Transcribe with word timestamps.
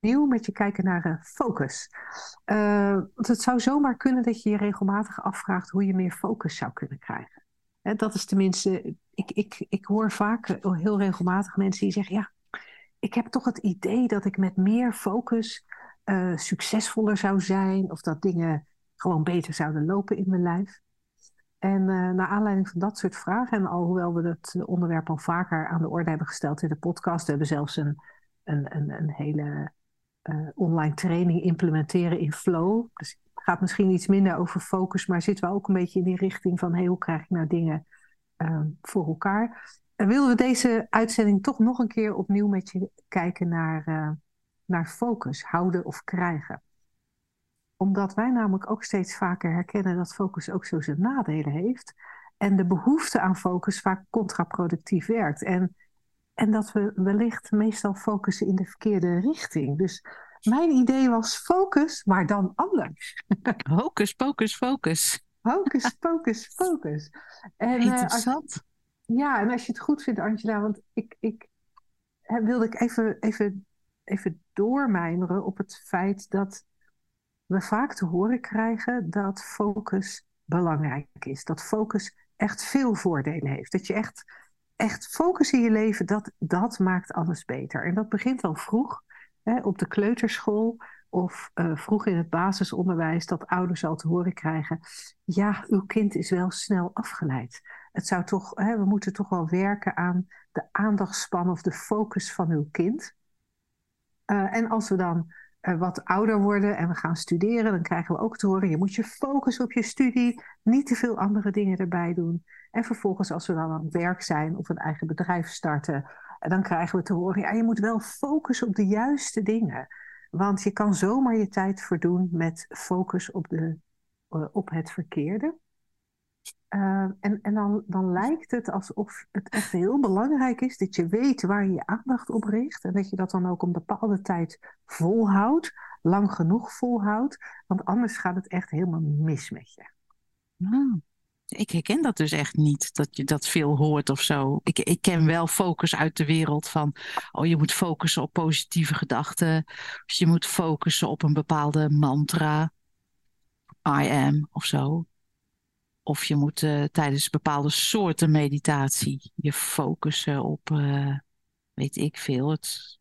met 0.00 0.46
je 0.46 0.52
kijken 0.52 0.84
naar 0.84 1.06
uh, 1.06 1.22
focus. 1.22 1.90
Uh, 2.46 2.92
want 3.14 3.26
het 3.26 3.40
zou 3.40 3.60
zomaar 3.60 3.96
kunnen 3.96 4.22
dat 4.22 4.42
je 4.42 4.50
je 4.50 4.56
regelmatig 4.56 5.22
afvraagt 5.22 5.70
hoe 5.70 5.86
je 5.86 5.94
meer 5.94 6.12
focus 6.12 6.56
zou 6.56 6.72
kunnen 6.72 6.98
krijgen. 6.98 7.44
Hè, 7.80 7.94
dat 7.94 8.14
is 8.14 8.24
tenminste, 8.24 8.94
ik, 9.14 9.30
ik, 9.30 9.66
ik 9.68 9.84
hoor 9.84 10.10
vaak 10.10 10.48
eh, 10.48 10.72
heel 10.72 10.98
regelmatig 10.98 11.56
mensen 11.56 11.84
die 11.84 11.92
zeggen: 11.92 12.14
Ja, 12.14 12.30
ik 12.98 13.14
heb 13.14 13.26
toch 13.26 13.44
het 13.44 13.58
idee 13.58 14.08
dat 14.08 14.24
ik 14.24 14.36
met 14.36 14.56
meer 14.56 14.92
focus 14.92 15.64
succesvoller 16.34 17.16
zou 17.16 17.40
zijn. 17.40 17.90
Of 17.90 18.00
dat 18.00 18.22
dingen 18.22 18.66
gewoon 18.96 19.22
beter 19.22 19.54
zouden 19.54 19.84
lopen 19.84 20.16
in 20.16 20.24
mijn 20.28 20.42
lijf. 20.42 20.80
En 21.58 21.84
naar 22.14 22.28
aanleiding 22.28 22.68
van 22.68 22.80
dat 22.80 22.98
soort 22.98 23.16
vragen, 23.16 23.58
en 23.58 23.66
alhoewel 23.66 24.14
we 24.14 24.28
het 24.28 24.64
onderwerp 24.64 25.10
al 25.10 25.18
vaker 25.18 25.68
aan 25.68 25.80
de 25.80 25.88
orde 25.88 26.08
hebben 26.08 26.26
gesteld 26.26 26.62
in 26.62 26.68
de 26.68 26.76
podcast, 26.76 27.24
we 27.24 27.30
hebben 27.30 27.48
zelfs 27.48 27.76
een, 27.76 27.96
een, 28.44 28.76
een, 28.76 28.90
een 28.90 29.10
hele 29.10 29.72
uh, 30.28 30.48
online 30.54 30.94
training 30.94 31.42
implementeren 31.42 32.18
in 32.18 32.32
flow. 32.32 32.86
Dus 32.94 33.18
het 33.34 33.44
gaat 33.44 33.60
misschien 33.60 33.90
iets 33.90 34.06
minder 34.06 34.36
over 34.36 34.60
focus, 34.60 35.06
maar 35.06 35.22
zitten 35.22 35.48
we 35.48 35.54
ook 35.54 35.68
een 35.68 35.74
beetje 35.74 35.98
in 35.98 36.04
die 36.04 36.16
richting 36.16 36.58
van 36.58 36.86
hoe 36.86 36.98
krijg 36.98 37.22
ik 37.22 37.30
nou 37.30 37.46
dingen 37.46 37.86
uh, 38.36 38.60
voor 38.82 39.06
elkaar. 39.06 39.74
En 39.96 40.08
willen 40.08 40.28
we 40.28 40.34
deze 40.34 40.86
uitzending 40.90 41.42
toch 41.42 41.58
nog 41.58 41.78
een 41.78 41.88
keer 41.88 42.14
opnieuw 42.14 42.48
met 42.48 42.70
je 42.70 42.90
kijken 43.08 43.48
naar, 43.48 44.16
naar 44.64 44.86
focus, 44.86 45.42
houden 45.42 45.84
of 45.84 46.04
krijgen 46.04 46.62
omdat 47.76 48.14
wij 48.14 48.30
namelijk 48.30 48.70
ook 48.70 48.84
steeds 48.84 49.16
vaker 49.16 49.52
herkennen 49.52 49.96
dat 49.96 50.14
focus 50.14 50.50
ook 50.50 50.64
zo 50.64 50.80
zijn 50.80 51.00
nadelen 51.00 51.52
heeft. 51.52 51.94
En 52.36 52.56
de 52.56 52.66
behoefte 52.66 53.20
aan 53.20 53.36
focus 53.36 53.80
vaak 53.80 54.04
contraproductief 54.10 55.06
werkt. 55.06 55.42
En, 55.44 55.76
en 56.36 56.50
dat 56.50 56.72
we 56.72 56.92
wellicht 56.94 57.50
meestal 57.50 57.94
focussen 57.94 58.46
in 58.46 58.54
de 58.54 58.64
verkeerde 58.64 59.20
richting. 59.20 59.78
Dus 59.78 60.04
mijn 60.40 60.70
idee 60.70 61.08
was 61.08 61.36
focus, 61.36 62.04
maar 62.04 62.26
dan 62.26 62.52
anders. 62.54 63.24
Hocus, 63.70 64.12
pocus, 64.12 64.56
focus. 64.56 65.24
Hocus, 65.40 65.90
pocus, 65.98 66.46
focus. 66.56 67.10
En, 67.56 67.80
Interessant. 67.80 68.50
Uh, 68.50 68.56
als, 68.56 68.62
ja, 69.18 69.40
en 69.40 69.50
als 69.50 69.66
je 69.66 69.72
het 69.72 69.80
goed 69.80 70.02
vindt, 70.02 70.20
Angela, 70.20 70.60
want 70.60 70.80
ik, 70.92 71.16
ik 71.20 71.48
wilde 72.26 72.64
ik 72.64 72.80
even, 72.80 73.16
even, 73.20 73.66
even 74.04 74.44
doormijmeren 74.52 75.44
op 75.44 75.56
het 75.56 75.82
feit 75.84 76.30
dat 76.30 76.64
we 77.46 77.60
vaak 77.60 77.94
te 77.94 78.04
horen 78.04 78.40
krijgen 78.40 79.10
dat 79.10 79.44
focus 79.44 80.26
belangrijk 80.44 81.08
is. 81.18 81.44
Dat 81.44 81.62
focus 81.62 82.16
echt 82.36 82.64
veel 82.64 82.94
voordelen 82.94 83.52
heeft. 83.52 83.72
Dat 83.72 83.86
je 83.86 83.94
echt, 83.94 84.24
echt 84.76 85.08
focus 85.08 85.52
in 85.52 85.60
je 85.60 85.70
leven, 85.70 86.06
dat, 86.06 86.32
dat 86.38 86.78
maakt 86.78 87.12
alles 87.12 87.44
beter. 87.44 87.84
En 87.84 87.94
dat 87.94 88.08
begint 88.08 88.42
al 88.42 88.54
vroeg 88.54 89.02
hè, 89.42 89.60
op 89.60 89.78
de 89.78 89.86
kleuterschool 89.88 90.76
of 91.08 91.50
uh, 91.54 91.76
vroeg 91.76 92.06
in 92.06 92.16
het 92.16 92.30
basisonderwijs, 92.30 93.26
dat 93.26 93.46
ouders 93.46 93.84
al 93.84 93.96
te 93.96 94.08
horen 94.08 94.32
krijgen: 94.32 94.80
ja, 95.24 95.64
uw 95.68 95.82
kind 95.86 96.14
is 96.14 96.30
wel 96.30 96.50
snel 96.50 96.90
afgeleid. 96.92 97.60
Het 97.92 98.06
zou 98.06 98.24
toch, 98.24 98.52
hè, 98.54 98.78
we 98.78 98.84
moeten 98.84 99.12
toch 99.12 99.28
wel 99.28 99.48
werken 99.48 99.96
aan 99.96 100.26
de 100.52 100.68
aandachtspan 100.72 101.50
of 101.50 101.62
de 101.62 101.72
focus 101.72 102.32
van 102.32 102.50
uw 102.50 102.68
kind. 102.70 103.14
Uh, 104.26 104.54
en 104.54 104.68
als 104.68 104.88
we 104.88 104.96
dan 104.96 105.32
uh, 105.68 105.78
wat 105.78 106.04
ouder 106.04 106.40
worden 106.40 106.76
en 106.76 106.88
we 106.88 106.94
gaan 106.94 107.16
studeren, 107.16 107.72
dan 107.72 107.82
krijgen 107.82 108.14
we 108.14 108.20
ook 108.20 108.36
te 108.36 108.46
horen: 108.46 108.68
je 108.68 108.76
moet 108.76 108.94
je 108.94 109.04
focussen 109.04 109.64
op 109.64 109.72
je 109.72 109.82
studie, 109.82 110.42
niet 110.62 110.86
te 110.86 110.94
veel 110.94 111.18
andere 111.18 111.50
dingen 111.50 111.78
erbij 111.78 112.14
doen. 112.14 112.44
En 112.70 112.84
vervolgens, 112.84 113.32
als 113.32 113.46
we 113.46 113.54
dan 113.54 113.70
aan 113.70 113.84
het 113.84 113.92
werk 113.92 114.22
zijn 114.22 114.56
of 114.56 114.68
een 114.68 114.76
eigen 114.76 115.06
bedrijf 115.06 115.48
starten, 115.48 116.10
dan 116.38 116.62
krijgen 116.62 116.98
we 116.98 117.04
te 117.04 117.12
horen: 117.12 117.40
ja, 117.40 117.50
je 117.50 117.62
moet 117.62 117.78
wel 117.78 118.00
focussen 118.00 118.66
op 118.66 118.74
de 118.74 118.86
juiste 118.86 119.42
dingen. 119.42 119.86
Want 120.30 120.62
je 120.62 120.70
kan 120.70 120.94
zomaar 120.94 121.36
je 121.36 121.48
tijd 121.48 121.82
verdoen 121.82 122.28
met 122.32 122.66
focus 122.68 123.30
op, 123.30 123.48
de, 123.48 123.76
uh, 124.30 124.44
op 124.52 124.70
het 124.70 124.90
verkeerde. 124.90 125.54
Uh, 126.68 127.08
en 127.20 127.38
en 127.42 127.54
dan, 127.54 127.82
dan 127.86 128.12
lijkt 128.12 128.50
het 128.50 128.70
alsof 128.70 129.26
het 129.32 129.48
echt 129.48 129.72
heel 129.72 130.00
belangrijk 130.00 130.60
is 130.60 130.76
dat 130.76 130.94
je 130.94 131.06
weet 131.06 131.42
waar 131.42 131.66
je 131.66 131.72
je 131.72 131.86
aandacht 131.86 132.30
op 132.30 132.44
richt. 132.44 132.84
En 132.84 132.92
dat 132.92 133.10
je 133.10 133.16
dat 133.16 133.30
dan 133.30 133.46
ook 133.46 133.62
een 133.62 133.72
bepaalde 133.72 134.22
tijd 134.22 134.58
volhoudt, 134.86 135.72
lang 136.02 136.32
genoeg 136.32 136.72
volhoudt. 136.72 137.38
Want 137.66 137.84
anders 137.84 138.16
gaat 138.16 138.34
het 138.34 138.48
echt 138.48 138.70
helemaal 138.70 139.00
mis 139.00 139.50
met 139.50 139.74
je. 139.74 139.90
Ah, 140.64 140.96
ik 141.46 141.70
herken 141.70 142.02
dat 142.02 142.16
dus 142.16 142.32
echt 142.32 142.54
niet, 142.54 142.94
dat 142.94 143.16
je 143.16 143.24
dat 143.24 143.46
veel 143.46 143.76
hoort 143.76 144.10
of 144.10 144.20
zo. 144.20 144.60
Ik, 144.62 144.78
ik 144.78 145.00
ken 145.00 145.26
wel 145.26 145.46
focus 145.46 145.96
uit 145.96 146.16
de 146.16 146.24
wereld 146.24 146.68
van, 146.68 146.94
oh 147.32 147.46
je 147.46 147.56
moet 147.56 147.72
focussen 147.72 148.22
op 148.22 148.32
positieve 148.32 148.94
gedachten. 148.94 149.64
Of 150.06 150.12
je 150.12 150.26
moet 150.26 150.46
focussen 150.46 151.08
op 151.08 151.22
een 151.22 151.32
bepaalde 151.32 151.90
mantra. 151.90 152.72
I 153.88 154.08
am 154.08 154.48
of 154.50 154.64
zo. 154.64 155.06
Of 156.06 156.24
je 156.24 156.36
moet 156.36 156.62
uh, 156.62 156.84
tijdens 156.84 157.30
bepaalde 157.30 157.70
soorten 157.70 158.30
meditatie 158.30 159.32
je 159.34 159.52
focussen 159.52 160.42
op, 160.42 160.70
uh, 160.70 161.18
weet 161.74 161.96
ik 161.96 162.16
veel, 162.16 162.50
het, 162.50 162.98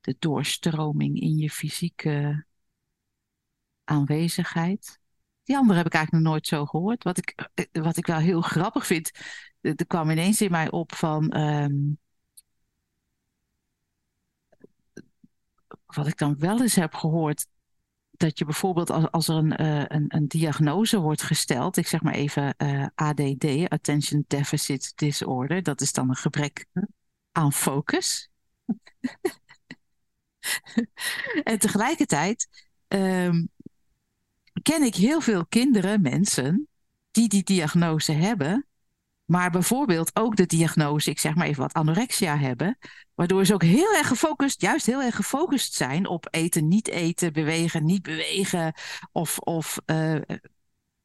de 0.00 0.16
doorstroming 0.18 1.20
in 1.20 1.36
je 1.36 1.50
fysieke 1.50 2.46
aanwezigheid. 3.84 4.98
Die 5.42 5.56
andere 5.56 5.76
heb 5.76 5.86
ik 5.86 5.94
eigenlijk 5.94 6.24
nog 6.24 6.32
nooit 6.32 6.46
zo 6.46 6.66
gehoord. 6.66 7.04
Wat 7.04 7.18
ik, 7.18 7.50
eh, 7.54 7.82
wat 7.82 7.96
ik 7.96 8.06
wel 8.06 8.18
heel 8.18 8.40
grappig 8.56 8.86
vind, 8.86 9.10
er 9.60 9.86
kwam 9.86 10.10
ineens 10.10 10.40
in 10.40 10.50
mij 10.50 10.70
op 10.70 10.94
van. 10.94 11.36
Um, 11.36 11.98
wat 15.86 16.06
ik 16.06 16.18
dan 16.18 16.38
wel 16.38 16.60
eens 16.60 16.74
heb 16.74 16.94
gehoord, 16.94 17.46
dat 18.20 18.38
je 18.38 18.44
bijvoorbeeld 18.44 18.90
als, 18.90 19.10
als 19.10 19.28
er 19.28 19.34
een, 19.34 19.62
uh, 19.62 19.84
een, 19.86 20.04
een, 20.08 20.28
diagnose 20.28 20.98
wordt 20.98 21.22
gesteld, 21.22 21.76
ik 21.76 21.86
zeg 21.86 22.02
maar 22.02 22.14
even 22.14 22.54
uh, 22.58 22.82
eh, 22.82 22.88
ADD, 22.94 23.68
Attention 23.68 24.24
Deficit 24.26 24.92
Disorder, 24.94 25.62
dat 25.62 25.80
is 25.80 25.92
dan 25.92 26.08
een 26.08 26.16
gebrek 26.16 26.66
aan 27.32 27.52
focus. 27.52 28.30
en 31.42 31.58
tegelijkertijd 31.58 32.48
um, 32.88 33.50
ken 34.62 34.82
ik 34.82 34.94
heel 34.94 35.20
veel 35.20 35.46
kinderen, 35.46 36.02
mensen, 36.02 36.68
die 37.10 37.28
die 37.28 37.42
diagnose 37.42 38.12
hebben, 38.12 38.66
maar 39.30 39.50
bijvoorbeeld 39.50 40.10
ook 40.16 40.36
de 40.36 40.46
diagnose, 40.46 41.10
ik 41.10 41.18
zeg 41.18 41.34
maar 41.34 41.46
even 41.46 41.62
wat, 41.62 41.72
anorexia 41.72 42.36
hebben. 42.36 42.78
Waardoor 43.14 43.44
ze 43.44 43.54
ook 43.54 43.62
heel 43.62 43.94
erg 43.94 44.08
gefocust, 44.08 44.60
juist 44.60 44.86
heel 44.86 45.02
erg 45.02 45.16
gefocust 45.16 45.74
zijn 45.74 46.06
op 46.06 46.28
eten, 46.30 46.68
niet 46.68 46.88
eten, 46.88 47.32
bewegen, 47.32 47.84
niet 47.84 48.02
bewegen 48.02 48.72
of, 49.12 49.38
of 49.38 49.78
uh, 49.86 50.20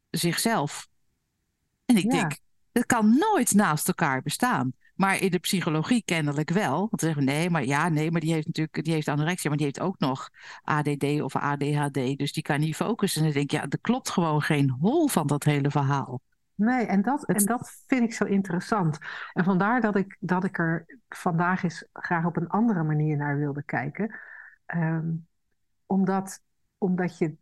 zichzelf. 0.10 0.88
En 1.86 1.98
ik 1.98 2.10
denk, 2.10 2.38
dat 2.72 2.86
kan 2.86 3.18
nooit 3.18 3.54
naast 3.54 3.88
elkaar 3.88 4.22
bestaan. 4.22 4.74
Maar 4.96 5.22
in 5.22 5.32
de 5.32 5.40
psychologie 5.40 6.04
kennelijk 6.06 6.50
wel. 6.50 6.78
Want 6.78 7.00
ze 7.00 7.06
zeggen 7.06 7.24
nee, 7.24 7.50
maar 7.50 7.66
ja, 7.66 7.90
nee, 7.90 8.12
maar 8.12 8.22
die 8.22 8.34
heeft 8.34 8.48
natuurlijk 8.48 8.84
die 8.84 8.94
heeft 8.94 9.08
anorexia, 9.08 9.50
maar 9.50 9.58
die 9.58 9.68
heeft 9.68 9.80
ook 9.80 10.00
nog 10.00 10.30
ADD 10.62 11.22
of 11.22 11.36
ADHD. 11.36 12.18
Dus 12.18 12.34
die 12.34 12.44
kan 12.44 12.60
niet 12.60 12.76
focussen. 12.76 13.22
En 13.22 13.26
dan 13.26 13.36
denk 13.36 13.52
ik, 13.52 13.60
ja, 13.60 13.66
er 13.70 13.80
klopt 13.82 14.10
gewoon 14.10 14.42
geen 14.42 14.70
hol 14.70 15.08
van 15.08 15.28
dat 15.28 15.44
hele 15.44 15.72
verhaal. 15.72 16.22
Nee, 16.56 16.86
en 16.86 17.02
dat, 17.02 17.26
en 17.26 17.46
dat 17.46 17.84
vind 17.88 18.04
ik 18.04 18.14
zo 18.14 18.26
interessant. 18.26 18.98
En 19.34 19.44
vandaar 19.44 19.82
dat 19.82 19.96
ik, 19.96 20.18
dat 20.20 20.44
ik 20.44 20.58
er 20.58 21.00
vandaag 21.10 21.64
eens 21.64 21.88
graag 21.94 22.26
op 22.26 22.38
een 22.38 22.50
andere 22.50 22.84
manier 22.84 23.18
naar 23.18 23.38
wilde 23.38 23.64
kijken. 23.64 24.16
Um, 24.76 25.28
omdat, 25.86 26.42
omdat 26.78 27.18
je 27.18 27.36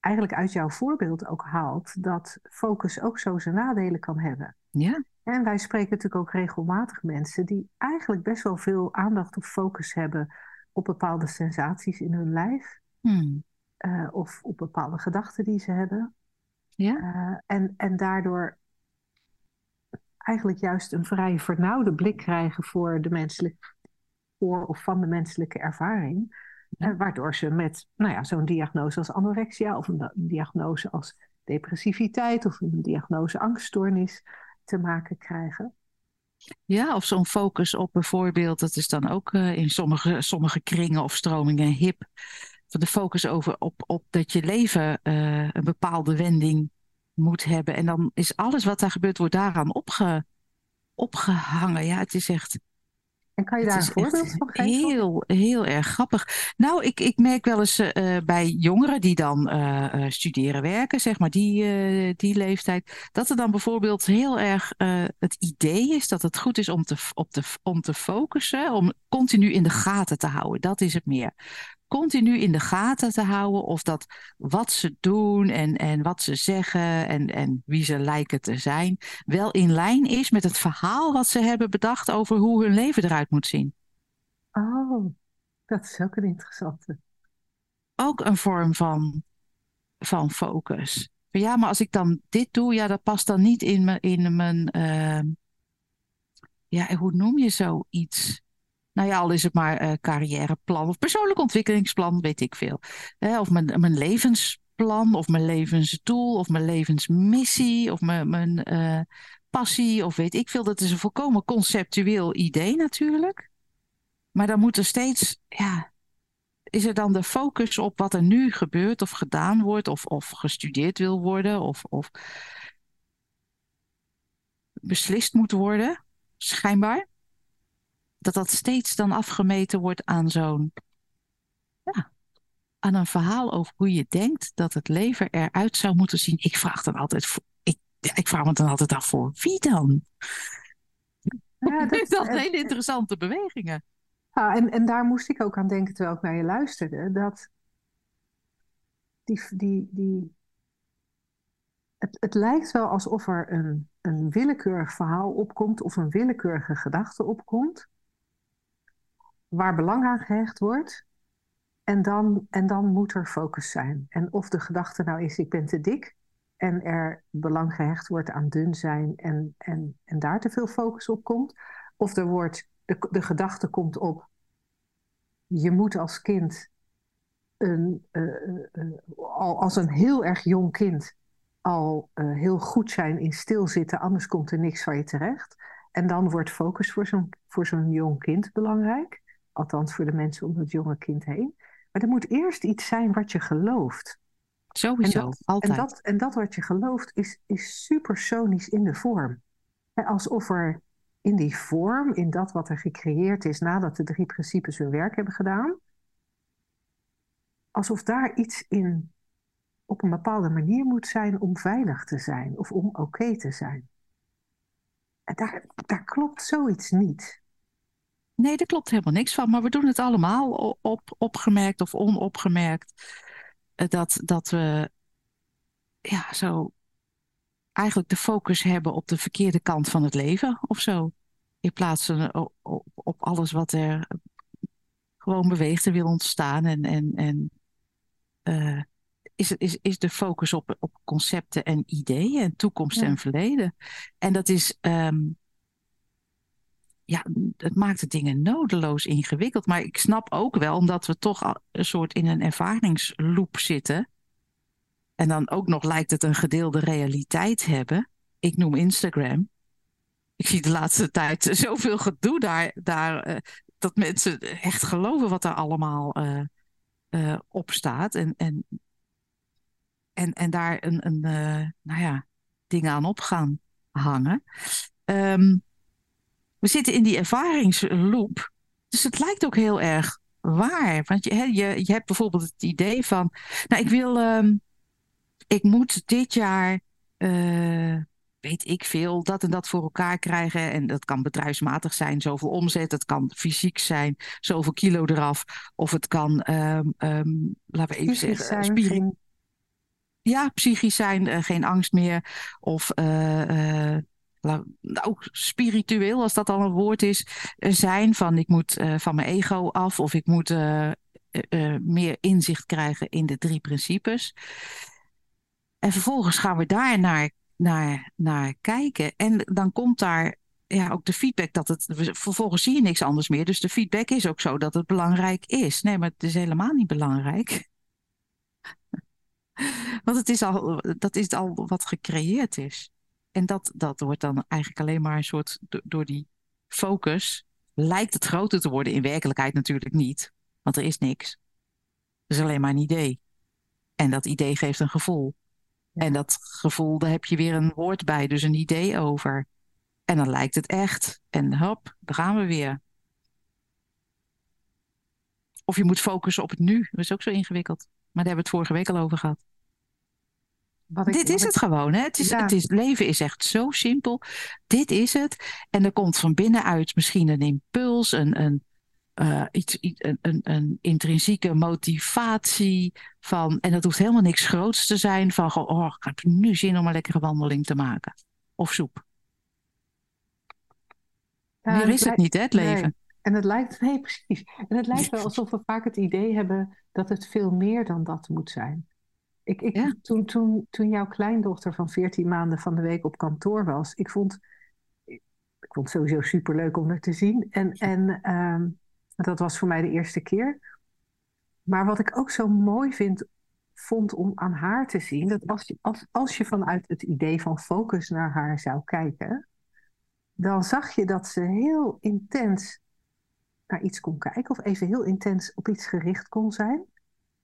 eigenlijk 0.00 0.34
uit 0.34 0.52
jouw 0.52 0.68
voorbeeld 0.68 1.26
ook 1.26 1.44
haalt 1.44 2.02
dat 2.02 2.38
focus 2.42 3.00
ook 3.00 3.18
zo 3.18 3.38
zijn 3.38 3.54
nadelen 3.54 4.00
kan 4.00 4.18
hebben. 4.18 4.56
Ja. 4.70 5.02
En 5.22 5.44
wij 5.44 5.58
spreken 5.58 5.90
natuurlijk 5.90 6.22
ook 6.22 6.32
regelmatig 6.32 7.02
mensen 7.02 7.46
die 7.46 7.70
eigenlijk 7.76 8.22
best 8.22 8.42
wel 8.42 8.56
veel 8.56 8.94
aandacht 8.94 9.36
of 9.36 9.46
focus 9.46 9.94
hebben 9.94 10.34
op 10.72 10.84
bepaalde 10.84 11.26
sensaties 11.26 12.00
in 12.00 12.12
hun 12.14 12.32
lijf. 12.32 12.80
Hmm. 13.00 13.44
Uh, 13.86 14.08
of 14.10 14.38
op 14.42 14.56
bepaalde 14.56 14.98
gedachten 14.98 15.44
die 15.44 15.58
ze 15.58 15.72
hebben. 15.72 16.14
Ja. 16.68 16.96
Uh, 16.96 17.38
en, 17.46 17.74
en 17.76 17.96
daardoor 17.96 18.58
eigenlijk 20.22 20.58
juist 20.58 20.92
een 20.92 21.04
vrij 21.04 21.38
vernauwde 21.38 21.92
blik 21.92 22.16
krijgen 22.16 22.64
voor 22.64 23.00
de 23.00 23.10
menselijke, 23.10 23.74
voor 24.38 24.66
of 24.66 24.82
van 24.82 25.00
de 25.00 25.06
menselijke 25.06 25.58
ervaring. 25.58 26.48
Uh, 26.78 26.96
waardoor 26.96 27.34
ze 27.34 27.50
met 27.50 27.86
nou 27.96 28.12
ja, 28.12 28.24
zo'n 28.24 28.44
diagnose 28.44 28.98
als 28.98 29.12
anorexia 29.12 29.76
of 29.76 29.88
een, 29.88 30.02
een 30.02 30.12
diagnose 30.14 30.90
als 30.90 31.16
depressiviteit 31.44 32.46
of 32.46 32.60
een 32.60 32.82
diagnose 32.82 33.38
angststoornis 33.38 34.22
te 34.64 34.78
maken 34.78 35.18
krijgen. 35.18 35.74
Ja, 36.64 36.94
of 36.94 37.04
zo'n 37.04 37.26
focus 37.26 37.74
op 37.74 37.92
bijvoorbeeld, 37.92 38.60
dat 38.60 38.76
is 38.76 38.88
dan 38.88 39.08
ook 39.08 39.32
uh, 39.32 39.56
in 39.56 39.70
sommige, 39.70 40.22
sommige 40.22 40.60
kringen 40.60 41.02
of 41.02 41.14
stromingen 41.14 41.72
hip, 41.72 42.04
van 42.68 42.80
de 42.80 42.86
focus 42.86 43.26
over 43.26 43.56
op, 43.58 43.82
op 43.86 44.04
dat 44.10 44.32
je 44.32 44.42
leven 44.42 45.00
uh, 45.02 45.48
een 45.52 45.64
bepaalde 45.64 46.16
wending 46.16 46.70
moet 47.20 47.44
hebben. 47.44 47.76
En 47.76 47.86
dan 47.86 48.10
is 48.14 48.36
alles 48.36 48.64
wat 48.64 48.80
daar 48.80 48.90
gebeurt, 48.90 49.18
wordt 49.18 49.34
daaraan 49.34 49.74
opge, 49.74 50.24
opgehangen. 50.94 51.86
Ja, 51.86 51.98
het 51.98 52.14
is 52.14 52.28
echt 52.28 52.58
en 53.40 53.46
kan 53.46 53.60
je 53.60 53.66
daar 53.66 53.76
een 53.76 53.84
voorbeeld 53.84 54.34
van 54.38 54.48
geven? 54.50 54.88
Heel, 54.88 55.24
heel 55.26 55.66
erg 55.66 55.86
grappig. 55.86 56.52
Nou, 56.56 56.84
ik, 56.84 57.00
ik 57.00 57.18
merk 57.18 57.44
wel 57.44 57.58
eens 57.58 57.80
uh, 57.80 58.16
bij 58.24 58.46
jongeren 58.46 59.00
die 59.00 59.14
dan 59.14 59.50
uh, 59.52 60.04
studeren, 60.08 60.62
werken, 60.62 61.00
zeg 61.00 61.18
maar, 61.18 61.30
die, 61.30 61.64
uh, 61.64 62.12
die 62.16 62.36
leeftijd, 62.36 63.08
dat 63.12 63.30
er 63.30 63.36
dan 63.36 63.50
bijvoorbeeld 63.50 64.06
heel 64.06 64.38
erg 64.38 64.72
het 65.18 65.36
idee 65.38 65.94
is 65.94 66.08
dat 66.08 66.22
het 66.22 66.38
goed 66.38 66.58
is 66.58 66.68
om 66.68 66.82
te, 66.82 66.96
op 67.14 67.30
te, 67.30 67.42
om 67.62 67.80
te 67.80 67.94
focussen, 67.94 68.72
om 68.72 68.92
continu 69.08 69.52
in 69.52 69.62
de 69.62 69.70
gaten 69.70 70.18
te 70.18 70.26
houden. 70.26 70.60
Dat 70.60 70.80
is 70.80 70.94
het 70.94 71.06
meer 71.06 71.32
continu 71.90 72.38
in 72.38 72.52
de 72.52 72.60
gaten 72.60 73.12
te 73.12 73.22
houden 73.22 73.64
of 73.64 73.82
dat 73.82 74.06
wat 74.36 74.72
ze 74.72 74.96
doen 75.00 75.48
en, 75.48 75.76
en 75.76 76.02
wat 76.02 76.22
ze 76.22 76.34
zeggen 76.34 77.08
en, 77.08 77.26
en 77.26 77.62
wie 77.66 77.84
ze 77.84 77.98
lijken 77.98 78.40
te 78.40 78.56
zijn, 78.56 78.96
wel 79.24 79.50
in 79.50 79.72
lijn 79.72 80.04
is 80.04 80.30
met 80.30 80.42
het 80.42 80.58
verhaal 80.58 81.12
wat 81.12 81.26
ze 81.26 81.40
hebben 81.40 81.70
bedacht 81.70 82.10
over 82.10 82.36
hoe 82.36 82.64
hun 82.64 82.74
leven 82.74 83.04
eruit 83.04 83.30
moet 83.30 83.46
zien. 83.46 83.74
Oh, 84.52 85.06
dat 85.64 85.84
is 85.84 86.00
ook 86.00 86.16
een 86.16 86.24
interessante. 86.24 86.98
Ook 87.94 88.20
een 88.20 88.36
vorm 88.36 88.74
van, 88.74 89.22
van 89.98 90.30
focus. 90.30 91.10
Ja, 91.30 91.56
maar 91.56 91.68
als 91.68 91.80
ik 91.80 91.92
dan 91.92 92.20
dit 92.28 92.48
doe, 92.50 92.74
ja, 92.74 92.86
dat 92.86 93.02
past 93.02 93.26
dan 93.26 93.40
niet 93.42 93.62
in 93.62 93.84
mijn, 93.84 94.00
in 94.00 94.36
mijn 94.36 94.76
uh, 94.76 95.20
ja, 96.68 96.96
hoe 96.96 97.12
noem 97.12 97.38
je 97.38 97.48
zoiets? 97.48 98.42
Nou 99.00 99.12
ja, 99.12 99.18
al 99.18 99.30
is 99.30 99.42
het 99.42 99.54
maar 99.54 99.82
uh, 99.82 99.92
carrièreplan 100.00 100.88
of 100.88 100.98
persoonlijk 100.98 101.38
ontwikkelingsplan, 101.38 102.20
weet 102.20 102.40
ik 102.40 102.54
veel. 102.54 102.80
of 103.18 103.50
mijn, 103.50 103.80
mijn 103.80 103.98
levensplan, 103.98 105.14
of 105.14 105.28
mijn 105.28 105.44
levensdoel, 105.44 106.38
of 106.38 106.48
mijn 106.48 106.64
levensmissie, 106.64 107.92
of 107.92 108.00
mijn, 108.00 108.28
mijn 108.28 108.72
uh, 108.72 109.00
passie, 109.50 110.04
of 110.04 110.16
weet 110.16 110.34
ik 110.34 110.48
veel. 110.48 110.64
Dat 110.64 110.80
is 110.80 110.90
een 110.90 110.98
volkomen 110.98 111.44
conceptueel 111.44 112.36
idee 112.36 112.76
natuurlijk. 112.76 113.50
Maar 114.30 114.46
dan 114.46 114.60
moet 114.60 114.76
er 114.76 114.84
steeds, 114.84 115.40
ja, 115.48 115.92
is 116.62 116.84
er 116.84 116.94
dan 116.94 117.12
de 117.12 117.22
focus 117.22 117.78
op 117.78 117.98
wat 117.98 118.14
er 118.14 118.22
nu 118.22 118.52
gebeurt 118.52 119.02
of 119.02 119.10
gedaan 119.10 119.62
wordt, 119.62 119.88
of, 119.88 120.04
of 120.04 120.28
gestudeerd 120.28 120.98
wil 120.98 121.20
worden, 121.20 121.60
of, 121.60 121.84
of 121.84 122.10
beslist 124.72 125.34
moet 125.34 125.52
worden, 125.52 126.04
schijnbaar 126.36 127.08
dat 128.20 128.34
dat 128.34 128.50
steeds 128.50 128.96
dan 128.96 129.12
afgemeten 129.12 129.80
wordt 129.80 130.04
aan 130.04 130.30
zo'n, 130.30 130.72
ja, 131.82 132.10
aan 132.78 132.94
een 132.94 133.06
verhaal 133.06 133.52
over 133.52 133.72
hoe 133.76 133.92
je 133.92 134.06
denkt 134.08 134.52
dat 134.54 134.74
het 134.74 134.88
leven 134.88 135.30
eruit 135.30 135.76
zou 135.76 135.94
moeten 135.94 136.18
zien. 136.18 136.36
Ik 136.38 136.56
vraag 136.56 136.82
dan 136.82 136.94
altijd, 136.94 137.36
ik, 137.62 137.78
ik 138.14 138.28
vraag 138.28 138.44
me 138.44 138.52
dan 138.52 138.68
altijd 138.68 138.92
af 138.92 139.06
voor 139.06 139.30
wie 139.34 139.60
dan? 139.60 140.04
Ja, 141.58 141.86
dat, 141.86 142.08
dat 142.08 142.28
hele 142.28 142.56
interessante 142.56 143.16
bewegingen. 143.16 143.84
Ja, 144.32 144.54
en, 144.54 144.70
en 144.70 144.86
daar 144.86 145.04
moest 145.04 145.28
ik 145.28 145.42
ook 145.42 145.58
aan 145.58 145.68
denken 145.68 145.94
terwijl 145.94 146.16
ik 146.16 146.22
naar 146.22 146.36
je 146.36 146.42
luisterde. 146.42 147.12
Dat 147.12 147.48
die, 149.24 149.42
die, 149.50 149.88
die, 149.90 150.34
het, 151.98 152.16
het 152.20 152.34
lijkt 152.34 152.70
wel 152.70 152.86
alsof 152.86 153.26
er 153.26 153.52
een, 153.52 153.88
een 154.00 154.30
willekeurig 154.30 154.92
verhaal 154.92 155.30
opkomt 155.30 155.82
of 155.82 155.96
een 155.96 156.10
willekeurige 156.10 156.76
gedachte 156.76 157.24
opkomt 157.24 157.88
waar 159.50 159.74
belang 159.74 160.04
aan 160.04 160.18
gehecht 160.18 160.58
wordt. 160.58 161.06
En 161.84 162.02
dan, 162.02 162.46
en 162.50 162.66
dan 162.66 162.86
moet 162.86 163.14
er 163.14 163.26
focus 163.26 163.70
zijn. 163.70 164.06
En 164.08 164.32
of 164.32 164.48
de 164.48 164.60
gedachte 164.60 165.02
nou 165.02 165.22
is, 165.22 165.38
ik 165.38 165.50
ben 165.50 165.66
te 165.66 165.80
dik. 165.80 166.16
En 166.56 166.84
er 166.84 167.24
belang 167.30 167.74
gehecht 167.74 168.08
wordt 168.08 168.30
aan 168.30 168.48
dun 168.48 168.74
zijn 168.74 169.16
en, 169.16 169.54
en, 169.58 169.98
en 170.04 170.18
daar 170.18 170.40
te 170.40 170.50
veel 170.50 170.66
focus 170.66 171.08
op 171.08 171.24
komt. 171.24 171.54
Of 171.96 172.16
er 172.16 172.26
wordt, 172.26 172.68
de, 172.84 173.06
de 173.10 173.22
gedachte 173.22 173.68
komt 173.68 173.96
op, 173.96 174.28
je 175.46 175.70
moet 175.70 175.96
als 175.96 176.20
kind, 176.20 176.68
een, 177.56 178.06
uh, 178.12 178.22
uh, 178.72 178.98
al 179.16 179.60
als 179.60 179.76
een 179.76 179.90
heel 179.90 180.24
erg 180.24 180.44
jong 180.44 180.72
kind, 180.72 181.16
al 181.60 182.10
uh, 182.14 182.34
heel 182.34 182.58
goed 182.58 182.90
zijn 182.90 183.18
in 183.18 183.32
stilzitten, 183.32 184.00
anders 184.00 184.26
komt 184.26 184.50
er 184.50 184.58
niks 184.58 184.82
van 184.82 184.96
je 184.96 185.04
terecht. 185.04 185.56
En 185.92 186.06
dan 186.06 186.30
wordt 186.30 186.50
focus 186.50 186.92
voor 186.92 187.06
zo'n, 187.06 187.28
voor 187.48 187.66
zo'n 187.66 187.90
jong 187.90 188.18
kind 188.18 188.52
belangrijk. 188.52 189.22
Althans 189.60 189.94
voor 189.94 190.04
de 190.04 190.12
mensen 190.12 190.46
om 190.46 190.54
dat 190.54 190.70
jonge 190.70 190.96
kind 190.96 191.24
heen. 191.24 191.54
Maar 191.90 192.02
er 192.02 192.08
moet 192.08 192.30
eerst 192.30 192.64
iets 192.64 192.86
zijn 192.86 193.12
wat 193.12 193.32
je 193.32 193.40
gelooft. 193.40 194.18
Sowieso, 194.68 195.18
en 195.18 195.24
dat, 195.24 195.42
altijd. 195.44 195.72
En 195.72 195.78
dat, 195.78 196.00
en 196.00 196.16
dat 196.16 196.34
wat 196.34 196.54
je 196.54 196.62
gelooft 196.62 197.10
is, 197.14 197.40
is 197.46 197.84
supersonisch 197.84 198.68
in 198.68 198.84
de 198.84 198.94
vorm. 198.94 199.42
alsof 199.94 200.50
er 200.50 200.82
in 201.20 201.36
die 201.36 201.56
vorm, 201.56 202.14
in 202.14 202.30
dat 202.30 202.52
wat 202.52 202.68
er 202.68 202.78
gecreëerd 202.78 203.44
is 203.44 203.58
nadat 203.58 203.96
de 203.96 204.04
drie 204.04 204.26
principes 204.26 204.78
hun 204.78 204.90
werk 204.90 205.16
hebben 205.16 205.34
gedaan, 205.34 205.78
alsof 207.70 208.02
daar 208.02 208.34
iets 208.34 208.64
in 208.68 209.12
op 209.84 210.02
een 210.02 210.10
bepaalde 210.10 210.50
manier 210.50 210.84
moet 210.84 211.06
zijn 211.06 211.40
om 211.40 211.56
veilig 211.56 212.04
te 212.04 212.18
zijn 212.18 212.58
of 212.58 212.72
om 212.72 212.88
oké 212.92 213.36
te 213.36 213.52
zijn. 213.52 213.88
En 215.24 215.34
daar, 215.34 215.64
daar 215.86 216.04
klopt 216.04 216.42
zoiets 216.42 216.90
niet. 216.90 217.42
Nee, 218.40 218.56
daar 218.56 218.66
klopt 218.66 218.90
helemaal 218.90 219.12
niks 219.12 219.34
van. 219.34 219.50
Maar 219.50 219.62
we 219.62 219.70
doen 219.70 219.86
het 219.86 219.98
allemaal 219.98 220.76
op, 220.80 221.14
opgemerkt 221.18 221.80
of 221.80 221.94
onopgemerkt. 221.94 222.92
Eh, 223.74 223.88
dat, 223.88 224.20
dat 224.24 224.48
we 224.48 224.90
ja, 226.00 226.32
zo 226.32 226.72
eigenlijk 227.72 228.08
de 228.08 228.16
focus 228.16 228.62
hebben 228.62 228.92
op 228.92 229.06
de 229.06 229.16
verkeerde 229.16 229.60
kant 229.60 229.88
van 229.88 230.02
het 230.02 230.14
leven 230.14 230.58
of 230.66 230.78
zo. 230.78 231.12
In 231.60 231.72
plaats 231.72 232.06
van 232.06 232.34
op, 232.34 232.52
op, 232.62 232.86
op 232.94 233.22
alles 233.22 233.52
wat 233.52 233.72
er 233.72 234.08
gewoon 235.18 235.48
beweegt 235.48 235.86
en 235.86 235.92
wil 235.92 236.06
ontstaan. 236.06 236.64
En, 236.64 236.82
en, 236.82 237.12
en 237.14 237.50
uh, 238.42 238.82
is, 239.34 239.52
is, 239.52 239.78
is 239.82 239.98
de 239.98 240.10
focus 240.10 240.52
op, 240.52 240.76
op 240.78 241.00
concepten 241.04 241.64
en 241.64 241.82
ideeën 241.86 242.42
en 242.42 242.56
toekomst 242.56 243.02
en 243.02 243.16
verleden. 243.16 243.76
En 244.18 244.32
dat 244.32 244.48
is 244.48 244.78
um, 244.80 245.38
ja, 247.10 247.24
het 247.56 247.74
maakt 247.74 248.00
de 248.00 248.06
dingen 248.06 248.42
nodeloos 248.42 249.06
ingewikkeld. 249.06 249.66
Maar 249.66 249.80
ik 249.80 249.96
snap 249.96 250.32
ook 250.32 250.56
wel, 250.56 250.76
omdat 250.76 251.06
we 251.06 251.18
toch 251.18 251.54
een 251.70 251.84
soort 251.84 252.12
in 252.12 252.26
een 252.26 252.40
ervaringsloop 252.40 253.58
zitten. 253.58 254.08
En 255.14 255.28
dan 255.28 255.50
ook 255.50 255.66
nog 255.66 255.82
lijkt 255.82 256.10
het 256.10 256.22
een 256.22 256.34
gedeelde 256.34 256.78
realiteit 256.78 257.66
hebben. 257.66 258.10
Ik 258.38 258.56
noem 258.56 258.74
Instagram. 258.74 259.48
Ik 260.36 260.46
zie 260.46 260.62
de 260.62 260.70
laatste 260.70 261.10
tijd 261.10 261.42
zoveel 261.66 261.98
gedoe 261.98 262.40
daar. 262.40 262.70
daar 262.74 263.28
uh, 263.28 263.36
dat 263.78 263.96
mensen 263.96 264.40
echt 264.40 264.82
geloven 264.82 265.28
wat 265.28 265.44
er 265.44 265.54
allemaal 265.54 266.18
uh, 266.18 266.44
uh, 267.10 267.38
op 267.48 267.70
staat. 267.70 268.14
En, 268.14 268.34
en, 268.36 268.64
en, 270.12 270.32
en 270.32 270.50
daar 270.50 270.84
een, 270.84 271.06
een 271.06 271.20
nou 271.82 272.00
ja, 272.00 272.26
dingen 272.66 272.92
aan 272.92 273.04
op 273.04 273.20
gaan 273.20 273.60
hangen. 273.90 274.42
Um, 275.04 275.62
we 276.60 276.68
zitten 276.68 276.92
in 276.92 277.02
die 277.02 277.16
ervaringsloop. 277.16 278.52
Dus 278.88 279.02
het 279.02 279.18
lijkt 279.18 279.44
ook 279.44 279.56
heel 279.56 279.80
erg 279.80 280.18
waar. 280.40 281.02
Want 281.04 281.24
je, 281.24 281.34
je, 281.34 281.86
je 281.86 281.92
hebt 281.92 282.06
bijvoorbeeld 282.06 282.42
het 282.42 282.62
idee 282.62 283.06
van, 283.06 283.32
nou, 283.66 283.82
ik 283.82 283.88
wil, 283.88 284.18
uh, 284.18 284.52
ik 285.46 285.62
moet 285.62 286.02
dit 286.06 286.34
jaar, 286.34 286.80
uh, 287.18 287.96
weet 288.40 288.66
ik 288.66 288.84
veel, 288.84 289.22
dat 289.22 289.42
en 289.42 289.50
dat 289.50 289.68
voor 289.68 289.82
elkaar 289.82 290.18
krijgen. 290.18 290.72
En 290.72 290.86
dat 290.86 291.04
kan 291.04 291.22
bedrijfsmatig 291.22 291.92
zijn, 291.92 292.20
zoveel 292.20 292.48
omzet. 292.48 292.92
Het 292.92 293.04
kan 293.04 293.32
fysiek 293.36 293.78
zijn, 293.78 294.16
zoveel 294.40 294.72
kilo 294.72 295.04
eraf. 295.04 295.44
Of 295.74 295.90
het 295.90 296.06
kan, 296.06 296.46
um, 296.50 296.94
um, 296.98 297.56
laten 297.66 297.96
we 297.96 298.02
even 298.02 298.14
psychisch 298.14 298.46
zeggen, 298.46 298.64
spieren. 298.64 299.16
Ja, 300.22 300.48
psychisch 300.48 300.96
zijn, 300.96 301.26
uh, 301.26 301.42
geen 301.42 301.64
angst 301.64 301.92
meer. 301.92 302.24
Of 302.60 302.90
uh, 302.98 303.96
nou, 304.40 305.16
spiritueel, 305.20 306.22
als 306.22 306.34
dat 306.34 306.50
al 306.50 306.60
een 306.60 306.72
woord 306.72 307.02
is, 307.02 307.26
eh, 307.58 307.72
zijn. 307.72 308.14
Van 308.14 308.38
ik 308.38 308.48
moet 308.48 308.78
uh, 308.78 308.98
van 308.98 309.14
mijn 309.14 309.28
ego 309.28 309.68
af 309.68 310.00
of 310.00 310.14
ik 310.14 310.26
moet 310.26 310.50
uh, 310.50 310.90
meer 311.80 312.16
inzicht 312.20 312.66
krijgen 312.66 313.08
in 313.08 313.26
de 313.26 313.38
drie 313.38 313.60
principes. 313.60 314.34
En 315.78 315.92
vervolgens 315.92 316.38
gaan 316.38 316.56
we 316.56 316.66
daar 316.66 316.98
naar, 316.98 317.30
naar, 317.56 318.12
naar 318.16 318.54
kijken. 318.60 319.12
En 319.16 319.38
dan 319.38 319.72
komt 319.72 319.98
daar 319.98 320.36
ja, 320.66 320.88
ook 320.88 321.04
de 321.04 321.12
feedback 321.12 321.52
dat 321.52 321.68
het. 321.68 321.84
Vervolgens 322.12 322.62
zie 322.62 322.74
je 322.74 322.82
niks 322.82 323.02
anders 323.02 323.28
meer. 323.28 323.44
Dus 323.44 323.60
de 323.60 323.68
feedback 323.68 324.10
is 324.10 324.26
ook 324.26 324.40
zo 324.40 324.58
dat 324.58 324.74
het 324.74 324.86
belangrijk 324.86 325.46
is. 325.46 325.82
Nee, 325.82 325.98
maar 325.98 326.10
het 326.10 326.22
is 326.22 326.34
helemaal 326.34 326.72
niet 326.72 326.86
belangrijk. 326.86 327.68
Want 330.04 330.16
het 330.16 330.28
is 330.28 330.42
al, 330.42 330.82
dat 330.98 331.16
is 331.16 331.28
al 331.28 331.66
wat 331.66 331.86
gecreëerd 331.86 332.58
is. 332.58 332.90
En 333.30 333.46
dat, 333.46 333.72
dat 333.74 334.00
wordt 334.00 334.20
dan 334.20 334.44
eigenlijk 334.48 334.80
alleen 334.80 335.02
maar 335.02 335.16
een 335.16 335.24
soort. 335.24 335.58
Door 335.84 336.04
die 336.04 336.28
focus 336.68 337.44
lijkt 337.74 338.14
het 338.14 338.24
groter 338.24 338.60
te 338.60 338.68
worden. 338.68 338.92
In 338.92 339.02
werkelijkheid 339.02 339.54
natuurlijk 339.54 339.92
niet. 339.92 340.32
Want 340.62 340.76
er 340.76 340.82
is 340.82 340.98
niks. 340.98 341.30
Het 342.26 342.38
is 342.38 342.40
alleen 342.40 342.60
maar 342.60 342.70
een 342.70 342.76
idee. 342.76 343.20
En 343.94 344.10
dat 344.10 344.26
idee 344.26 344.56
geeft 344.56 344.80
een 344.80 344.88
gevoel. 344.88 345.34
En 345.92 346.12
dat 346.12 346.38
gevoel, 346.40 346.98
daar 346.98 347.10
heb 347.10 347.24
je 347.24 347.36
weer 347.36 347.54
een 347.54 347.72
woord 347.74 348.04
bij, 348.04 348.26
dus 348.26 348.42
een 348.42 348.54
idee 348.54 348.98
over. 348.98 349.46
En 350.04 350.16
dan 350.16 350.30
lijkt 350.30 350.54
het 350.54 350.66
echt. 350.66 351.20
En 351.30 351.58
hop, 351.58 351.96
daar 352.00 352.14
gaan 352.14 352.36
we 352.36 352.46
weer. 352.46 352.80
Of 355.64 355.76
je 355.76 355.84
moet 355.84 356.00
focussen 356.00 356.42
op 356.42 356.50
het 356.50 356.58
nu. 356.58 356.88
Dat 356.90 357.00
is 357.00 357.12
ook 357.12 357.22
zo 357.22 357.30
ingewikkeld. 357.30 357.86
Maar 358.10 358.24
daar 358.24 358.34
hebben 358.34 358.34
we 358.34 358.40
het 358.40 358.48
vorige 358.48 358.72
week 358.72 358.88
al 358.88 359.04
over 359.04 359.18
gehad. 359.18 359.49
Ik, 360.94 361.12
Dit 361.12 361.28
is 361.28 361.42
het 361.42 361.56
gewoon. 361.56 361.92
Hè? 361.92 362.02
Het, 362.02 362.18
is, 362.18 362.30
het 362.30 362.52
is, 362.52 362.68
leven 362.68 363.06
is 363.06 363.20
echt 363.20 363.44
zo 363.44 363.70
simpel. 363.70 364.20
Dit 364.66 364.90
is 364.90 365.12
het. 365.12 365.64
En 365.70 365.84
er 365.84 365.92
komt 365.92 366.18
van 366.18 366.34
binnenuit 366.34 366.94
misschien 366.94 367.28
een 367.28 367.40
impuls, 367.40 368.12
een, 368.12 368.40
een, 368.40 368.64
uh, 369.14 369.46
iets, 369.50 369.78
een, 369.80 370.18
een, 370.20 370.40
een, 370.42 370.78
intrinsieke 370.80 371.54
motivatie 371.54 372.92
van, 373.20 373.58
en 373.60 373.70
dat 373.70 373.84
hoeft 373.84 373.98
helemaal 373.98 374.22
niks 374.22 374.46
groots 374.46 374.86
te 374.86 374.96
zijn, 374.96 375.32
van 375.32 375.54
oh, 375.54 375.94
ik 375.98 376.04
heb 376.04 376.22
nu 376.22 376.54
zin 376.54 376.78
om 376.78 376.86
een 376.86 376.92
lekkere 376.92 377.18
wandeling 377.18 377.64
te 377.64 377.74
maken. 377.74 378.14
Of 378.54 378.72
soep. 378.72 379.04
Ja, 381.60 381.76
Meer 381.76 381.88
is 381.88 382.04
het 382.04 382.16
niet, 382.16 382.34
hè, 382.34 382.40
het 382.40 382.52
leven. 382.52 382.94
En 383.22 383.34
het 383.34 383.44
lijkt, 383.44 383.80
nee, 383.80 384.00
precies. 384.00 384.42
En 384.68 384.76
het 384.76 384.86
lijkt 384.86 385.08
wel 385.08 385.24
alsof 385.30 385.50
we 385.50 385.60
vaak 385.64 385.84
het 385.84 385.96
idee 385.96 386.34
hebben 386.34 386.78
dat 386.92 387.08
het 387.08 387.28
veel 387.28 387.50
meer 387.50 387.84
dan 387.84 388.04
dat 388.04 388.28
moet 388.28 388.50
zijn. 388.50 388.88
Ik, 389.50 389.62
ik, 389.62 389.94
toen, 390.02 390.24
toen, 390.24 390.66
toen 390.70 390.88
jouw 390.88 391.06
kleindochter 391.06 391.74
van 391.74 391.88
14 391.88 392.28
maanden 392.28 392.58
van 392.58 392.74
de 392.74 392.82
week 392.82 393.04
op 393.04 393.16
kantoor 393.16 393.64
was, 393.64 393.94
ik 393.94 394.10
vond, 394.10 394.38
ik, 395.04 395.22
vond 395.58 395.92
het 395.92 395.96
sowieso 395.96 396.20
superleuk 396.20 396.76
om 396.76 396.90
er 396.90 397.00
te 397.00 397.12
zien. 397.12 397.46
En, 397.50 397.72
en 397.72 398.30
um, 398.34 398.78
dat 399.16 399.38
was 399.38 399.58
voor 399.58 399.68
mij 399.68 399.82
de 399.82 399.90
eerste 399.90 400.20
keer. 400.20 400.78
Maar 401.62 401.84
wat 401.84 401.98
ik 401.98 402.18
ook 402.18 402.30
zo 402.30 402.48
mooi 402.48 402.92
vind, 402.92 403.24
vond 403.74 404.14
om 404.14 404.32
aan 404.34 404.52
haar 404.52 404.86
te 404.86 405.00
zien, 405.00 405.28
dat 405.28 405.46
als 405.46 405.66
je, 405.66 405.78
als, 405.80 406.06
als 406.10 406.36
je 406.36 406.44
vanuit 406.44 406.88
het 406.88 407.02
idee 407.02 407.42
van 407.42 407.58
focus 407.58 408.08
naar 408.08 408.30
haar 408.32 408.58
zou 408.58 408.80
kijken, 408.84 409.48
dan 410.32 410.64
zag 410.64 410.90
je 410.90 411.06
dat 411.06 411.26
ze 411.26 411.40
heel 411.40 411.98
intens 412.00 412.80
naar 413.66 413.82
iets 413.82 414.00
kon 414.00 414.18
kijken, 414.18 414.50
of 414.50 414.64
even 414.64 414.86
heel 414.86 415.02
intens 415.02 415.54
op 415.54 415.68
iets 415.68 415.86
gericht 415.86 416.28
kon 416.28 416.52
zijn, 416.52 416.84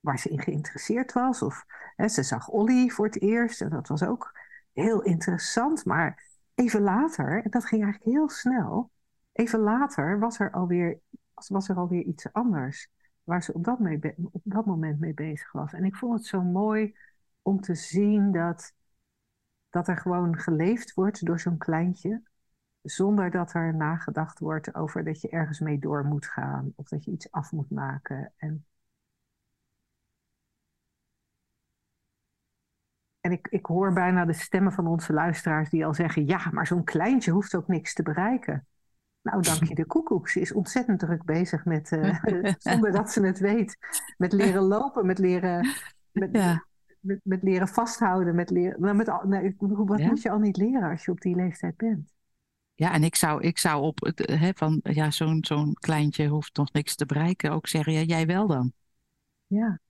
waar 0.06 0.18
ze 0.18 0.28
in 0.28 0.40
geïnteresseerd 0.40 1.12
was. 1.12 1.42
Of 1.42 1.64
hè, 1.96 2.08
ze 2.08 2.22
zag 2.22 2.48
Olly 2.48 2.88
voor 2.88 3.06
het 3.06 3.20
eerst, 3.20 3.60
en 3.60 3.68
dat 3.68 3.88
was 3.88 4.02
ook 4.02 4.32
heel 4.72 5.02
interessant. 5.02 5.84
Maar 5.84 6.24
even 6.54 6.80
later, 6.80 7.42
en 7.44 7.50
dat 7.50 7.66
ging 7.66 7.82
eigenlijk 7.82 8.14
heel 8.16 8.28
snel, 8.28 8.90
even 9.32 9.58
later 9.58 10.18
was 10.18 10.38
er 10.38 10.50
alweer 10.50 11.00
was 11.48 11.68
er 11.68 11.76
alweer 11.76 12.02
iets 12.02 12.32
anders 12.32 12.90
waar 13.24 13.42
ze 13.42 13.52
op 13.52 13.64
dat, 13.64 13.78
op 14.30 14.40
dat 14.44 14.66
moment 14.66 15.00
mee 15.00 15.14
bezig 15.14 15.52
was. 15.52 15.72
En 15.72 15.84
ik 15.84 15.96
vond 15.96 16.18
het 16.18 16.26
zo 16.26 16.42
mooi 16.42 16.96
om 17.42 17.60
te 17.60 17.74
zien 17.74 18.32
dat, 18.32 18.72
dat 19.70 19.88
er 19.88 19.96
gewoon 19.96 20.38
geleefd 20.38 20.94
wordt 20.94 21.26
door 21.26 21.40
zo'n 21.40 21.58
kleintje, 21.58 22.22
zonder 22.82 23.30
dat 23.30 23.54
er 23.54 23.74
nagedacht 23.74 24.38
wordt 24.38 24.74
over 24.74 25.04
dat 25.04 25.20
je 25.20 25.28
ergens 25.28 25.60
mee 25.60 25.78
door 25.78 26.04
moet 26.04 26.26
gaan 26.26 26.72
of 26.76 26.88
dat 26.88 27.04
je 27.04 27.10
iets 27.10 27.30
af 27.30 27.52
moet 27.52 27.70
maken. 27.70 28.32
En, 28.36 28.66
en 33.26 33.32
ik, 33.32 33.46
ik 33.50 33.66
hoor 33.66 33.92
bijna 33.92 34.24
de 34.24 34.32
stemmen 34.32 34.72
van 34.72 34.86
onze 34.86 35.12
luisteraars 35.12 35.70
die 35.70 35.86
al 35.86 35.94
zeggen: 35.94 36.26
ja, 36.26 36.50
maar 36.52 36.66
zo'n 36.66 36.84
kleintje 36.84 37.30
hoeft 37.30 37.54
ook 37.54 37.68
niks 37.68 37.94
te 37.94 38.02
bereiken. 38.02 38.66
Nou, 39.22 39.42
dank 39.42 39.64
je 39.64 39.74
de 39.74 39.86
koekoek. 39.86 40.28
Ze 40.28 40.40
is 40.40 40.52
ontzettend 40.52 40.98
druk 40.98 41.24
bezig 41.24 41.64
met, 41.64 41.90
uh, 41.90 42.18
zonder 42.58 42.92
dat 42.92 43.10
ze 43.10 43.26
het 43.26 43.38
weet, 43.38 43.76
met 44.16 44.32
leren 44.32 44.62
lopen, 44.62 45.06
met 45.06 45.18
leren, 45.18 45.68
met, 46.12 46.32
met, 47.00 47.20
met, 47.22 47.42
leren 47.42 47.68
vasthouden, 47.68 48.34
met 48.34 48.50
leren. 48.50 48.80
Nou, 48.80 48.96
met, 48.96 49.06
nou, 49.06 49.54
wat 49.58 50.00
moet 50.00 50.22
je 50.22 50.30
al 50.30 50.38
niet 50.38 50.56
leren 50.56 50.90
als 50.90 51.04
je 51.04 51.10
op 51.10 51.20
die 51.20 51.36
leeftijd 51.36 51.76
bent? 51.76 52.14
Ja, 52.74 52.92
en 52.92 53.04
ik 53.04 53.16
zou, 53.16 53.42
ik 53.42 53.58
zou 53.58 53.82
op 53.82 54.04
het, 54.04 54.18
hè, 54.38 54.50
van 54.54 54.80
ja, 54.82 55.10
zo'n 55.10 55.44
zo'n 55.44 55.74
kleintje 55.74 56.26
hoeft 56.26 56.56
nog 56.56 56.72
niks 56.72 56.94
te 56.94 57.06
bereiken, 57.06 57.52
ook 57.52 57.66
zeggen, 57.66 57.92
ja, 57.92 58.02
jij 58.02 58.26
wel 58.26 58.46
dan. 58.46 58.72
Ja. 59.46 59.80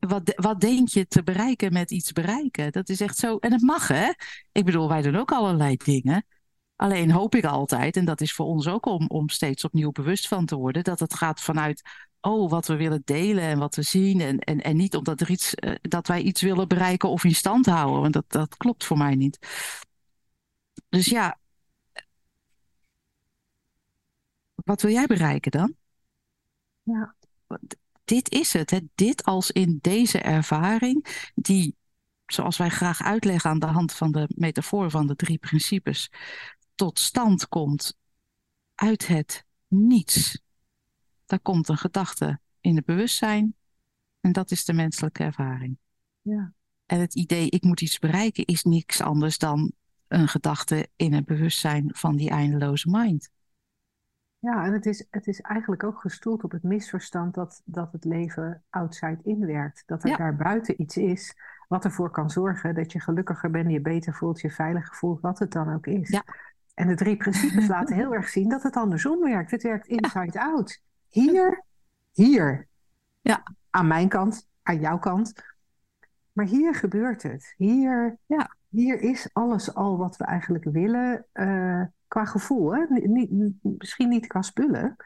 Wat, 0.00 0.32
wat 0.34 0.60
denk 0.60 0.88
je 0.88 1.06
te 1.06 1.22
bereiken 1.22 1.72
met 1.72 1.90
iets 1.90 2.12
bereiken? 2.12 2.72
Dat 2.72 2.88
is 2.88 3.00
echt 3.00 3.16
zo. 3.18 3.36
En 3.36 3.52
het 3.52 3.62
mag, 3.62 3.88
hè? 3.88 4.12
Ik 4.52 4.64
bedoel, 4.64 4.88
wij 4.88 5.02
doen 5.02 5.16
ook 5.16 5.32
allerlei 5.32 5.76
dingen. 5.76 6.26
Alleen 6.76 7.10
hoop 7.10 7.34
ik 7.34 7.44
altijd, 7.44 7.96
en 7.96 8.04
dat 8.04 8.20
is 8.20 8.32
voor 8.32 8.46
ons 8.46 8.66
ook 8.68 8.86
om, 8.86 9.06
om 9.08 9.28
steeds 9.28 9.64
opnieuw 9.64 9.90
bewust 9.90 10.28
van 10.28 10.46
te 10.46 10.56
worden, 10.56 10.84
dat 10.84 11.00
het 11.00 11.14
gaat 11.14 11.40
vanuit, 11.40 11.82
oh, 12.20 12.50
wat 12.50 12.66
we 12.66 12.76
willen 12.76 13.02
delen 13.04 13.44
en 13.44 13.58
wat 13.58 13.74
we 13.74 13.82
zien. 13.82 14.20
En, 14.20 14.38
en, 14.38 14.60
en 14.60 14.76
niet 14.76 14.96
omdat 14.96 15.20
er 15.20 15.30
iets, 15.30 15.54
uh, 15.54 15.74
dat 15.80 16.06
wij 16.06 16.22
iets 16.22 16.40
willen 16.40 16.68
bereiken 16.68 17.08
of 17.08 17.24
in 17.24 17.34
stand 17.34 17.66
houden, 17.66 18.00
want 18.00 18.12
dat, 18.12 18.24
dat 18.28 18.56
klopt 18.56 18.84
voor 18.84 18.98
mij 18.98 19.14
niet. 19.14 19.38
Dus 20.88 21.06
ja, 21.06 21.38
wat 24.54 24.82
wil 24.82 24.90
jij 24.92 25.06
bereiken 25.06 25.50
dan? 25.50 25.74
Ja. 26.82 27.14
Dit 28.04 28.30
is 28.30 28.52
het, 28.52 28.70
hè? 28.70 28.78
dit 28.94 29.24
als 29.24 29.50
in 29.50 29.78
deze 29.80 30.18
ervaring, 30.18 31.30
die, 31.34 31.76
zoals 32.26 32.56
wij 32.56 32.68
graag 32.68 33.02
uitleggen 33.02 33.50
aan 33.50 33.58
de 33.58 33.66
hand 33.66 33.92
van 33.92 34.12
de 34.12 34.28
metafoor 34.34 34.90
van 34.90 35.06
de 35.06 35.16
drie 35.16 35.38
principes, 35.38 36.10
tot 36.74 36.98
stand 36.98 37.48
komt 37.48 37.96
uit 38.74 39.06
het 39.06 39.44
niets. 39.68 40.40
Daar 41.26 41.40
komt 41.40 41.68
een 41.68 41.78
gedachte 41.78 42.40
in 42.60 42.76
het 42.76 42.84
bewustzijn 42.84 43.54
en 44.20 44.32
dat 44.32 44.50
is 44.50 44.64
de 44.64 44.72
menselijke 44.72 45.22
ervaring. 45.22 45.78
Ja. 46.20 46.52
En 46.86 47.00
het 47.00 47.14
idee 47.14 47.50
ik 47.50 47.62
moet 47.62 47.80
iets 47.80 47.98
bereiken 47.98 48.44
is 48.44 48.62
niks 48.62 49.00
anders 49.00 49.38
dan 49.38 49.72
een 50.08 50.28
gedachte 50.28 50.88
in 50.96 51.12
het 51.12 51.24
bewustzijn 51.24 51.90
van 51.94 52.16
die 52.16 52.30
eindeloze 52.30 52.90
mind. 52.90 53.30
Ja, 54.42 54.64
en 54.64 54.72
het 54.72 54.86
is, 54.86 55.06
het 55.10 55.26
is 55.26 55.40
eigenlijk 55.40 55.84
ook 55.84 56.00
gestoeld 56.00 56.44
op 56.44 56.50
het 56.50 56.62
misverstand 56.62 57.34
dat, 57.34 57.62
dat 57.64 57.92
het 57.92 58.04
leven 58.04 58.62
outside 58.70 59.18
in 59.22 59.46
werkt. 59.46 59.82
Dat 59.86 60.04
er 60.04 60.16
daar 60.16 60.36
buiten 60.36 60.82
iets 60.82 60.96
is 60.96 61.36
wat 61.68 61.84
ervoor 61.84 62.10
kan 62.10 62.30
zorgen 62.30 62.74
dat 62.74 62.92
je 62.92 63.00
gelukkiger 63.00 63.50
bent, 63.50 63.70
je 63.70 63.80
beter 63.80 64.14
voelt, 64.14 64.40
je 64.40 64.50
veiliger 64.50 64.94
voelt, 64.94 65.20
wat 65.20 65.38
het 65.38 65.52
dan 65.52 65.74
ook 65.74 65.86
is. 65.86 66.08
Ja. 66.08 66.24
En 66.74 66.86
de 66.88 66.94
drie 66.94 67.16
principes 67.16 67.66
laten 67.68 67.96
heel 67.96 68.14
erg 68.14 68.28
zien 68.28 68.48
dat 68.48 68.62
het 68.62 68.76
andersom 68.76 69.20
werkt. 69.20 69.50
Het 69.50 69.62
werkt 69.62 69.86
inside 69.86 70.40
out. 70.40 70.82
Hier, 71.08 71.64
hier. 72.12 72.66
Ja. 73.20 73.42
Aan 73.70 73.86
mijn 73.86 74.08
kant, 74.08 74.48
aan 74.62 74.80
jouw 74.80 74.98
kant. 74.98 75.32
Maar 76.32 76.46
hier 76.46 76.74
gebeurt 76.74 77.22
het. 77.22 77.54
Hier, 77.56 78.18
ja. 78.26 78.56
hier 78.68 79.00
is 79.00 79.28
alles 79.32 79.74
al 79.74 79.98
wat 79.98 80.16
we 80.16 80.24
eigenlijk 80.24 80.64
willen 80.64 81.26
uh, 81.34 81.82
qua 82.12 82.24
gevoel. 82.24 82.74
Hè? 82.74 82.84
Niet, 82.88 83.30
misschien 83.60 84.08
niet 84.08 84.26
qua 84.26 84.42
spullen. 84.42 84.96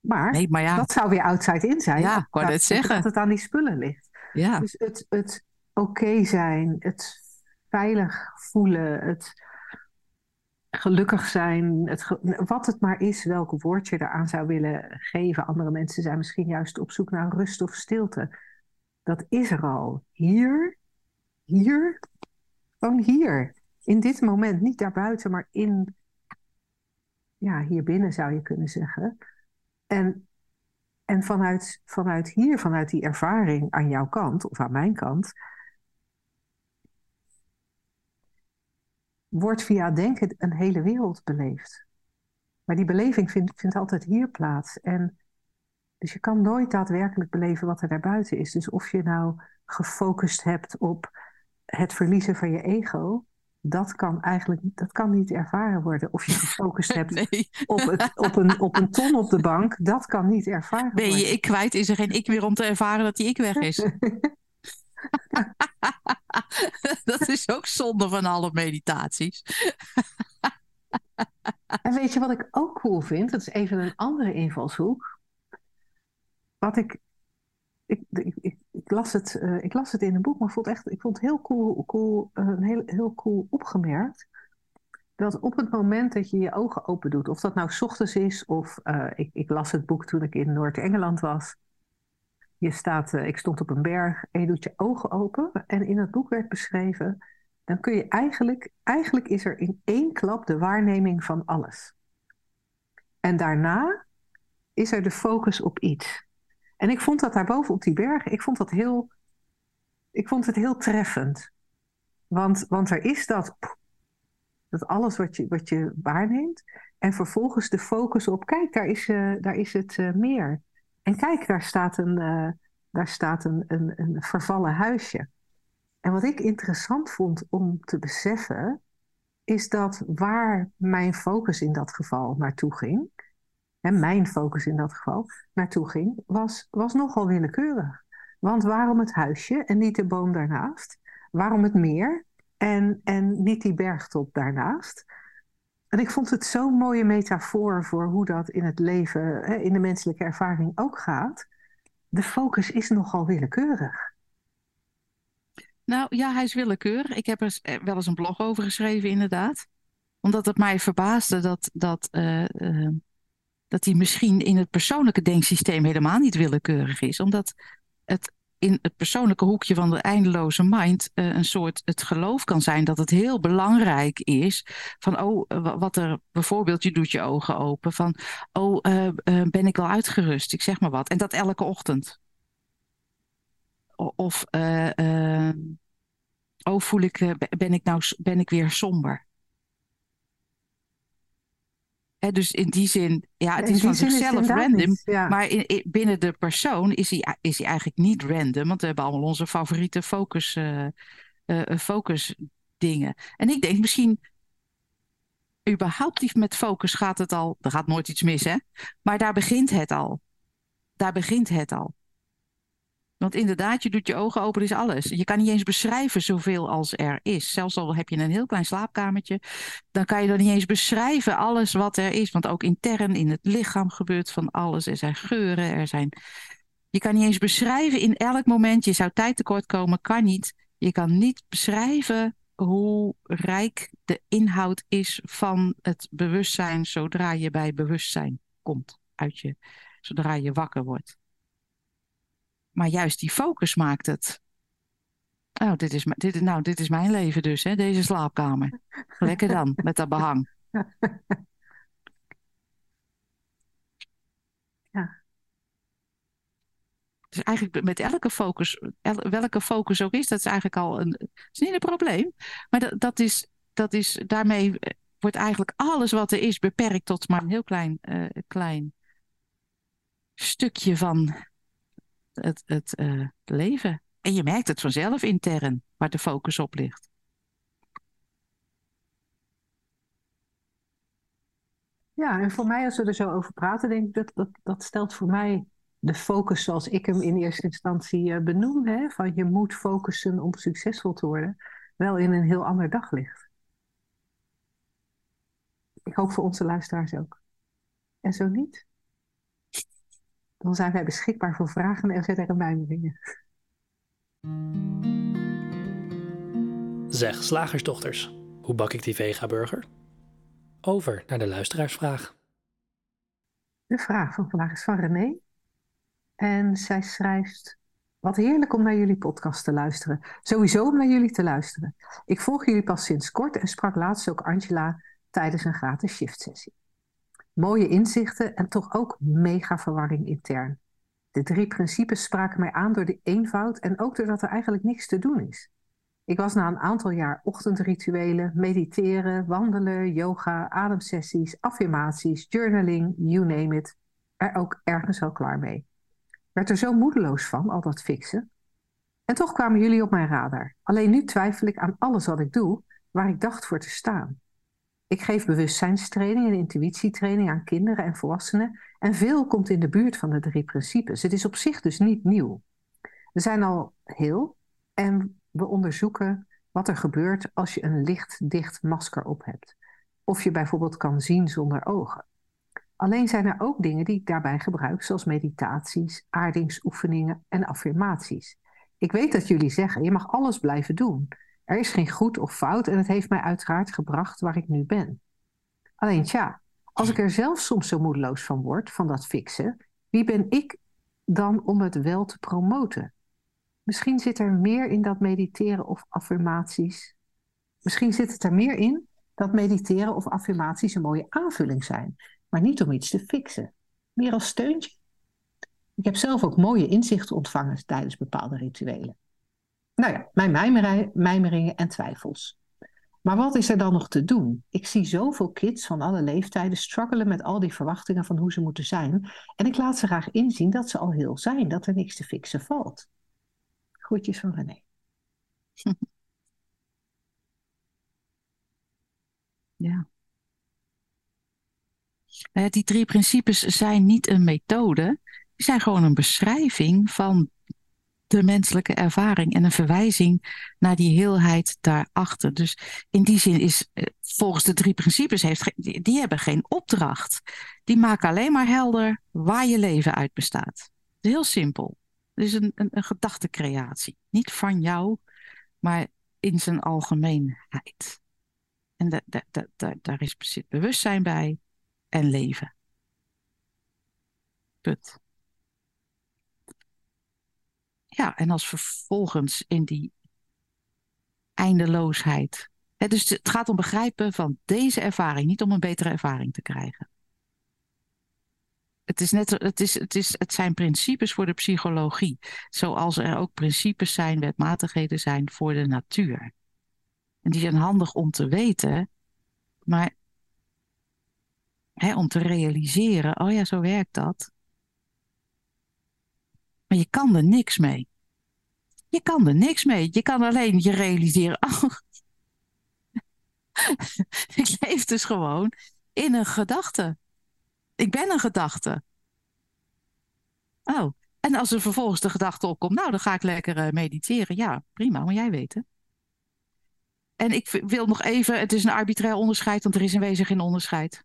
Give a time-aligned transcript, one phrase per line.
[0.00, 0.76] Maar, nee, maar ja.
[0.76, 2.00] dat zou weer outside in zijn.
[2.00, 2.94] Ja, ik wou het zeggen.
[2.94, 4.08] Dat het aan die spullen ligt.
[4.32, 4.60] Ja.
[4.60, 7.20] Dus het, het oké zijn, het
[7.68, 9.32] veilig voelen, het
[10.70, 15.46] gelukkig zijn, het wat het maar is, welk woord je eraan zou willen geven.
[15.46, 18.38] Andere mensen zijn misschien juist op zoek naar rust of stilte.
[19.02, 20.04] Dat is er al.
[20.12, 20.78] Hier,
[21.44, 22.00] hier,
[22.78, 23.54] gewoon hier.
[23.84, 25.96] In dit moment, niet daarbuiten, maar in,
[27.38, 29.18] ja, hier binnen zou je kunnen zeggen.
[29.86, 30.28] En,
[31.04, 35.32] en vanuit, vanuit hier, vanuit die ervaring aan jouw kant of aan mijn kant,
[39.28, 41.86] wordt via denken een hele wereld beleefd.
[42.64, 44.80] Maar die beleving vindt, vindt altijd hier plaats.
[44.80, 45.18] En
[45.98, 48.52] dus je kan nooit daadwerkelijk beleven wat er daarbuiten is.
[48.52, 51.10] Dus of je nou gefocust hebt op
[51.64, 53.24] het verliezen van je ego,
[53.68, 56.08] dat kan eigenlijk dat kan niet ervaren worden.
[56.12, 57.20] Of je gefocust hebt
[57.66, 61.04] op, het, op, een, op een ton op de bank, dat kan niet ervaren ben
[61.04, 61.18] worden.
[61.20, 63.36] Ben je ik kwijt, is er geen ik meer om te ervaren dat die ik
[63.36, 63.76] weg is.
[67.04, 69.42] dat is ook zonde van alle meditaties.
[71.82, 73.30] en weet je wat ik ook cool vind?
[73.30, 75.18] Dat is even een andere invalshoek.
[76.58, 76.98] Wat ik
[77.88, 80.90] ik, ik, ik, las het, uh, ik las het in een boek, maar vond echt,
[80.90, 84.28] ik vond het heel cool, cool, uh, heel, heel cool opgemerkt.
[85.14, 88.16] Dat op het moment dat je je ogen open doet, of dat nou s ochtends
[88.16, 91.56] is, of uh, ik, ik, las het boek toen ik in Noord-Engeland was.
[92.56, 95.50] Je staat, ik stond op een berg en je doet je ogen open.
[95.66, 97.18] En in het boek werd beschreven,
[97.64, 101.94] dan kun je eigenlijk, eigenlijk is er in één klap de waarneming van alles.
[103.20, 104.06] En daarna
[104.74, 106.27] is er de focus op iets.
[106.78, 109.12] En ik vond dat daarboven op die berg, ik vond dat heel,
[110.10, 111.50] ik vond het heel treffend.
[112.26, 113.56] Want, want er is dat,
[114.68, 116.62] dat alles wat je, wat je waarneemt.
[116.98, 120.60] En vervolgens de focus op, kijk, daar is, uh, daar is het uh, meer.
[121.02, 122.50] En kijk, daar staat, een, uh,
[122.90, 125.28] daar staat een, een, een vervallen huisje.
[126.00, 128.82] En wat ik interessant vond om te beseffen,
[129.44, 133.10] is dat waar mijn focus in dat geval naartoe ging,
[133.90, 138.04] mijn focus in dat geval, naartoe ging, was, was nogal willekeurig.
[138.38, 140.98] Want waarom het huisje en niet de boom daarnaast?
[141.30, 142.24] Waarom het meer
[142.56, 145.04] en, en niet die bergtop daarnaast?
[145.88, 149.78] En ik vond het zo'n mooie metafoor voor hoe dat in het leven, in de
[149.78, 151.46] menselijke ervaring ook gaat.
[152.08, 154.12] De focus is nogal willekeurig.
[155.84, 157.16] Nou ja, hij is willekeurig.
[157.16, 159.66] Ik heb er wel eens een blog over geschreven, inderdaad.
[160.20, 162.88] Omdat het mij verbaasde dat, dat uh, uh,
[163.68, 167.20] dat die misschien in het persoonlijke denksysteem helemaal niet willekeurig is.
[167.20, 167.54] Omdat
[168.04, 172.62] het in het persoonlijke hoekje van de eindeloze mind uh, een soort het geloof kan
[172.62, 174.66] zijn dat het heel belangrijk is.
[174.98, 177.92] Van oh, wat er bijvoorbeeld, je doet je ogen open.
[177.92, 178.14] Van
[178.52, 179.08] oh, uh,
[179.50, 180.52] ben ik wel uitgerust?
[180.52, 181.08] Ik zeg maar wat.
[181.08, 182.20] En dat elke ochtend.
[183.96, 184.44] Of
[186.62, 189.27] oh, voel ik, ben ik nou ben ik weer somber?
[192.18, 194.96] He, dus in die zin, ja, het is van zichzelf random.
[195.04, 195.28] Ja.
[195.28, 198.68] Maar in, in, binnen de persoon is hij, is hij eigenlijk niet random.
[198.68, 200.86] Want we hebben allemaal onze favoriete focus, uh,
[201.46, 202.34] uh, focus
[202.78, 203.14] dingen.
[203.36, 204.20] En ik denk misschien,
[205.68, 207.56] überhaupt niet met focus gaat het al.
[207.60, 208.56] Er gaat nooit iets mis, hè?
[209.02, 210.20] Maar daar begint het al.
[210.96, 211.94] Daar begint het al.
[213.18, 215.04] Want inderdaad, je doet je ogen open, is alles.
[215.04, 217.52] Je kan niet eens beschrijven zoveel als er is.
[217.52, 219.40] Zelfs al heb je een heel klein slaapkamertje,
[219.90, 222.30] dan kan je dan niet eens beschrijven alles wat er is.
[222.30, 224.86] Want ook intern in het lichaam gebeurt van alles.
[224.86, 226.12] Er zijn geuren, er zijn.
[226.90, 228.84] Je kan niet eens beschrijven in elk moment.
[228.84, 230.54] Je zou tijd tekort komen, kan niet.
[230.78, 237.74] Je kan niet beschrijven hoe rijk de inhoud is van het bewustzijn zodra je bij
[237.74, 239.56] bewustzijn komt uit je,
[240.00, 241.17] zodra je wakker wordt.
[242.78, 244.42] Maar juist die focus maakt het.
[245.52, 248.80] Oh, dit is, dit, nou, dit is mijn leven dus, hè, deze slaapkamer.
[249.18, 250.48] Lekker dan, met dat behang.
[254.90, 255.22] Ja.
[257.28, 258.80] Dus eigenlijk met elke focus,
[259.30, 262.32] welke focus ook is, dat is eigenlijk al een, is niet een probleem.
[262.70, 264.78] Maar dat, dat, is, dat is, daarmee
[265.18, 268.92] wordt eigenlijk alles wat er is beperkt tot maar een heel klein, uh, klein
[270.34, 271.47] stukje van
[272.40, 274.02] het, het uh, leven.
[274.20, 277.08] En je merkt het vanzelf intern, waar de focus op ligt.
[282.12, 284.82] Ja, en voor mij, als we er zo over praten, denk ik dat dat, dat
[284.82, 285.66] stelt voor mij
[285.98, 288.86] de focus zoals ik hem in eerste instantie uh, benoem.
[288.86, 291.56] Hè, van je moet focussen om succesvol te worden,
[291.96, 293.48] wel in een heel ander daglicht.
[296.02, 297.40] Ik hoop voor onze luisteraars ook.
[298.20, 298.86] En zo niet,
[300.58, 303.18] dan zijn wij beschikbaar voor vragen en verdere mijmeringen.
[307.08, 309.84] Zeg, slagersdochters, hoe bak ik die vega-burger?
[310.80, 312.36] Over naar de luisteraarsvraag.
[313.86, 315.36] De vraag van vandaag is van René.
[316.34, 317.78] En zij schrijft:
[318.18, 320.20] Wat heerlijk om naar jullie podcast te luisteren.
[320.40, 321.94] Sowieso om naar jullie te luisteren.
[322.24, 326.72] Ik volg jullie pas sinds kort en sprak laatst ook Angela tijdens een gratis shift-sessie.
[327.58, 330.78] Mooie inzichten en toch ook mega verwarring intern.
[331.30, 335.06] De drie principes spraken mij aan door de eenvoud en ook doordat er eigenlijk niks
[335.06, 335.70] te doen is.
[336.24, 343.76] Ik was na een aantal jaar ochtendrituelen, mediteren, wandelen, yoga, ademsessies, affirmaties, journaling, you name
[343.76, 343.96] it,
[344.36, 345.86] er ook ergens al klaar mee.
[346.52, 348.50] Werd er zo moedeloos van, al dat fixen.
[349.24, 350.74] En toch kwamen jullie op mijn radar.
[350.82, 354.40] Alleen nu twijfel ik aan alles wat ik doe waar ik dacht voor te staan.
[355.08, 360.16] Ik geef bewustzijnstraining en intuïtietraining aan kinderen en volwassenen en veel komt in de buurt
[360.16, 361.22] van de drie principes.
[361.22, 362.62] Het is op zich dus niet nieuw.
[363.32, 364.56] We zijn al heel
[364.94, 369.76] en we onderzoeken wat er gebeurt als je een lichtdicht masker op hebt.
[370.24, 372.26] Of je bijvoorbeeld kan zien zonder ogen.
[372.96, 378.58] Alleen zijn er ook dingen die ik daarbij gebruik, zoals meditaties, aardingsoefeningen en affirmaties.
[378.98, 381.28] Ik weet dat jullie zeggen, je mag alles blijven doen.
[381.68, 384.84] Er is geen goed of fout en het heeft mij uiteraard gebracht waar ik nu
[384.84, 385.20] ben.
[385.94, 389.76] Alleen tja, als ik er zelf soms zo moedeloos van word, van dat fixen,
[390.08, 390.76] wie ben ik
[391.24, 393.14] dan om het wel te promoten?
[393.82, 397.14] Misschien zit er meer in dat mediteren of affirmaties.
[397.80, 402.16] Misschien zit het er meer in dat mediteren of affirmaties een mooie aanvulling zijn,
[402.48, 403.74] maar niet om iets te fixen.
[404.12, 404.90] Meer als steuntje.
[405.94, 409.16] Ik heb zelf ook mooie inzichten ontvangen tijdens bepaalde rituelen.
[409.98, 410.52] Nou ja, mijn
[411.14, 412.58] mijmeringen en twijfels.
[413.20, 414.64] Maar wat is er dan nog te doen?
[414.68, 418.60] Ik zie zoveel kids van alle leeftijden struggelen met al die verwachtingen van hoe ze
[418.60, 419.30] moeten zijn.
[419.56, 422.24] En ik laat ze graag inzien dat ze al heel zijn, dat er niks te
[422.24, 423.08] fixen valt.
[423.92, 424.80] Groetjes van René.
[429.76, 430.08] Ja.
[432.70, 435.18] Die drie principes zijn niet een methode,
[435.54, 437.50] die zijn gewoon een beschrijving van
[438.28, 442.54] de menselijke ervaring en een verwijzing naar die heelheid daarachter.
[442.54, 442.78] Dus
[443.10, 445.72] in die zin is eh, volgens de drie principes, heeft,
[446.04, 447.40] die hebben geen opdracht.
[447.84, 450.90] Die maken alleen maar helder waar je leven uit bestaat.
[451.20, 451.96] Heel simpel.
[452.34, 454.16] Het is een, een, een gedachtekreatie.
[454.28, 455.16] Niet van jou,
[455.78, 456.06] maar
[456.40, 458.20] in zijn algemeenheid.
[458.96, 459.42] En da, da,
[459.76, 460.36] da, daar is
[460.68, 461.58] bewustzijn bij
[462.08, 462.74] en leven.
[464.80, 465.18] Punt.
[468.18, 470.12] Ja, en als vervolgens in die
[471.54, 472.70] eindeloosheid.
[472.96, 477.10] Dus het gaat om begrijpen van deze ervaring, niet om een betere ervaring te krijgen.
[479.04, 483.36] Het, is net, het, is, het, is, het zijn principes voor de psychologie, zoals er
[483.36, 486.52] ook principes zijn, wetmatigheden zijn voor de natuur.
[487.40, 489.10] En die zijn handig om te weten,
[489.84, 490.14] maar
[491.94, 494.52] om te realiseren, oh ja, zo werkt dat.
[496.88, 498.08] Maar je kan er niks mee.
[499.08, 500.08] Je kan er niks mee.
[500.12, 501.82] Je kan alleen je realiseren, oh,
[504.62, 505.72] ik leef dus gewoon
[506.12, 507.16] in een gedachte.
[507.94, 509.02] Ik ben een gedachte.
[510.82, 514.56] Oh, en als er vervolgens de gedachte opkomt, nou, dan ga ik lekker uh, mediteren.
[514.56, 515.86] Ja, prima, maar jij weten.
[517.36, 520.46] En ik wil nog even, het is een arbitrair onderscheid, want er is in wezen
[520.46, 521.24] geen onderscheid.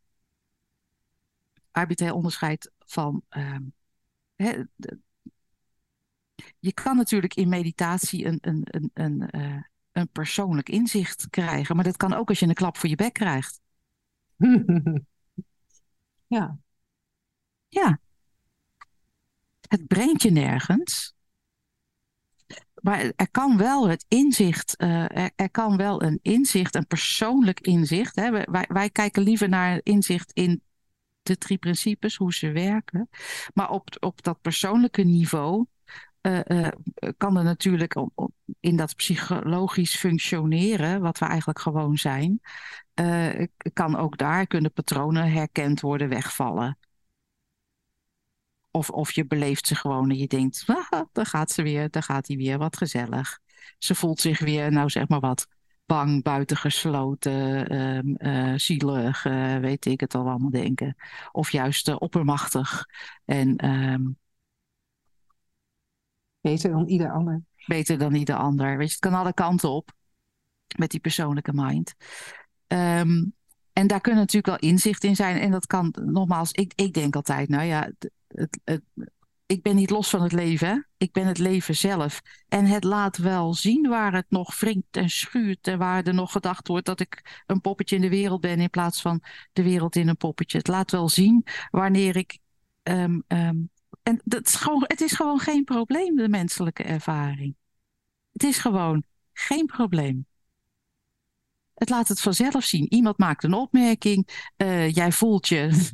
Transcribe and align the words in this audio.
Arbitrair 1.72 2.14
onderscheid 2.14 2.72
van. 2.80 3.22
Uh, 3.30 4.60
je 6.60 6.74
kan 6.74 6.96
natuurlijk 6.96 7.34
in 7.34 7.50
meditatie 7.50 8.26
een, 8.26 8.38
een, 8.42 8.68
een, 8.72 8.92
een, 8.94 9.30
uh, 9.36 9.62
een 9.92 10.10
persoonlijk 10.10 10.70
inzicht 10.70 11.30
krijgen, 11.30 11.76
maar 11.76 11.86
dat 11.86 11.98
kan 11.98 12.14
ook 12.14 12.30
als 12.30 12.40
je 12.40 12.48
een 12.48 12.54
klap 12.54 12.78
voor 12.78 12.90
je 12.90 12.96
bek 12.96 13.14
krijgt. 13.14 13.62
ja. 16.28 16.58
Ja. 17.68 18.00
Het 19.68 19.88
brengt 19.88 20.22
je 20.22 20.32
nergens. 20.32 21.14
Maar 22.82 23.12
er 23.16 23.32
kan 23.32 23.58
wel 23.58 23.88
het 23.88 24.06
inzicht, 24.08 24.82
uh, 24.82 25.18
er, 25.18 25.32
er, 25.36 25.50
kan 25.52 25.78
wel 25.78 26.04
een 26.04 26.20
inzicht, 26.22 26.76
een 26.76 26.88
persoonlijk 26.88 27.60
inzicht. 27.60 28.16
Hè? 28.16 28.32
Wij, 28.32 28.66
wij 28.68 28.90
kijken 28.90 29.24
liever 29.24 29.50
naar 29.50 29.80
inzicht 29.84 30.32
in 30.32 30.62
de 31.22 31.38
drie 31.38 31.58
principes, 31.58 32.16
hoe 32.16 32.34
ze 32.34 32.52
werken. 32.52 33.10
Maar 33.54 33.70
op, 33.70 33.88
op 34.00 34.24
dat 34.24 34.42
persoonlijke 34.42 35.04
niveau 35.04 35.66
uh, 36.24 36.68
kan 37.18 37.38
er 37.38 37.44
natuurlijk 37.44 37.96
in 38.60 38.76
dat 38.76 38.96
psychologisch 38.96 39.96
functioneren, 39.96 41.02
wat 41.02 41.18
we 41.20 41.26
eigenlijk 41.26 41.60
gewoon 41.60 41.98
zijn, 41.98 42.42
uh, 42.96 43.46
kan 43.74 43.96
ook 43.96 44.18
daar 44.18 44.48
kunnen 44.48 44.74
patronen 44.74 45.32
herkend 45.32 45.82
worden, 45.82 46.10
wegvallen. 46.10 46.78
Of, 48.72 48.90
of 48.90 49.12
je 49.12 49.26
beleeft 49.26 49.68
ze 49.68 49.76
gewoon 49.76 50.10
en 50.10 50.18
je 50.18 50.28
denkt, 50.28 50.64
ah, 50.90 51.02
daar 51.12 51.26
gaat 51.26 51.52
ze 51.52 51.62
weer, 51.62 51.90
daar 51.90 52.04
gaat 52.04 52.28
hij 52.28 52.38
weer, 52.38 52.58
wat 52.58 52.78
gezellig. 52.78 53.40
Ze 53.78 53.96
voelt 53.96 54.20
zich 54.20 54.40
weer, 54.40 54.72
nou 54.72 54.90
zeg 54.90 55.08
maar 55.08 55.20
wat, 55.20 55.48
bang, 55.86 56.24
buitengesloten, 56.24 57.76
um, 57.76 58.60
zielig, 58.60 59.24
weet 59.62 59.86
ik 59.86 60.00
het 60.00 60.16
al 60.16 60.30
allemaal 60.30 60.50
denken. 60.50 60.96
Of 61.32 61.52
juist 61.52 61.96
oppermachtig. 61.96 62.86
En 63.26 63.66
um, 63.70 64.18
Beter 66.44 66.72
dan 66.72 66.88
ieder 66.88 67.12
ander. 67.12 67.42
Beter 67.66 67.98
dan 67.98 68.14
ieder 68.14 68.36
ander. 68.36 68.78
Weet 68.78 68.88
je, 68.88 68.94
het 68.94 69.00
kan 69.00 69.14
alle 69.14 69.34
kanten 69.34 69.70
op 69.70 69.92
met 70.78 70.92
die 70.92 71.00
persoonlijke 71.00 71.54
mind. 71.54 71.94
Um, 72.68 73.34
en 73.74 73.88
daar 73.88 74.02
kunnen 74.02 74.22
natuurlijk 74.22 74.62
wel 74.62 74.72
inzicht 74.72 75.04
in 75.04 75.16
zijn. 75.16 75.38
En 75.38 75.52
dat 75.52 75.66
kan, 75.66 75.96
nogmaals, 76.06 76.52
ik, 76.52 76.74
ik 76.76 76.94
denk 76.94 77.16
altijd, 77.16 77.50
nou 77.50 77.64
ja, 77.64 77.92
het, 78.28 78.60
het, 78.64 78.82
ik 79.46 79.62
ben 79.62 79.76
niet 79.76 79.90
los 79.90 80.10
van 80.10 80.22
het 80.22 80.32
leven. 80.32 80.88
Ik 80.98 81.12
ben 81.12 81.28
het 81.28 81.38
leven 81.38 81.76
zelf. 81.76 82.22
En 82.48 82.66
het 82.66 82.84
laat 82.84 83.18
wel 83.18 83.54
zien 83.54 83.90
waar 83.90 84.14
het 84.14 84.30
nog 84.30 84.60
wringt 84.60 84.98
en 84.98 85.10
schuurt. 85.10 85.68
En 85.68 85.78
waar 85.78 86.04
er 86.04 86.14
nog 86.14 86.32
gedacht 86.32 86.68
wordt 86.68 86.86
dat 86.86 87.00
ik 87.00 87.44
een 87.46 87.62
poppetje 87.62 87.96
in 87.96 88.02
de 88.02 88.10
wereld 88.10 88.42
ben. 88.42 88.60
In 88.60 88.70
plaats 88.70 89.02
van 89.02 89.24
de 89.54 89.64
wereld 89.64 89.96
in 89.96 90.08
een 90.08 90.18
poppetje. 90.18 90.58
Het 90.58 90.68
laat 90.68 90.92
wel 90.92 91.10
zien 91.10 91.46
wanneer 91.70 92.16
ik 92.16 92.40
um, 92.84 93.24
um, 93.28 93.70
en 94.04 94.22
dat 94.24 94.48
is 94.48 94.56
gewoon, 94.56 94.84
het 94.88 95.02
is 95.02 95.14
gewoon 95.14 95.40
geen 95.40 95.64
probleem, 95.64 96.16
de 96.16 96.30
menselijke 96.30 96.84
ervaring. 96.84 97.56
Het 98.32 98.44
is 98.44 98.58
gewoon 98.58 99.04
geen 99.34 99.66
probleem. 99.66 100.26
Het 101.74 101.90
laat 101.90 102.08
het 102.08 102.20
vanzelf 102.20 102.64
zien. 102.64 102.94
Iemand 102.94 103.18
maakt 103.18 103.44
een 103.44 103.54
opmerking. 103.54 104.48
Uh, 104.58 104.92
jij 104.92 105.12
voelt 105.12 105.48
je. 105.48 105.92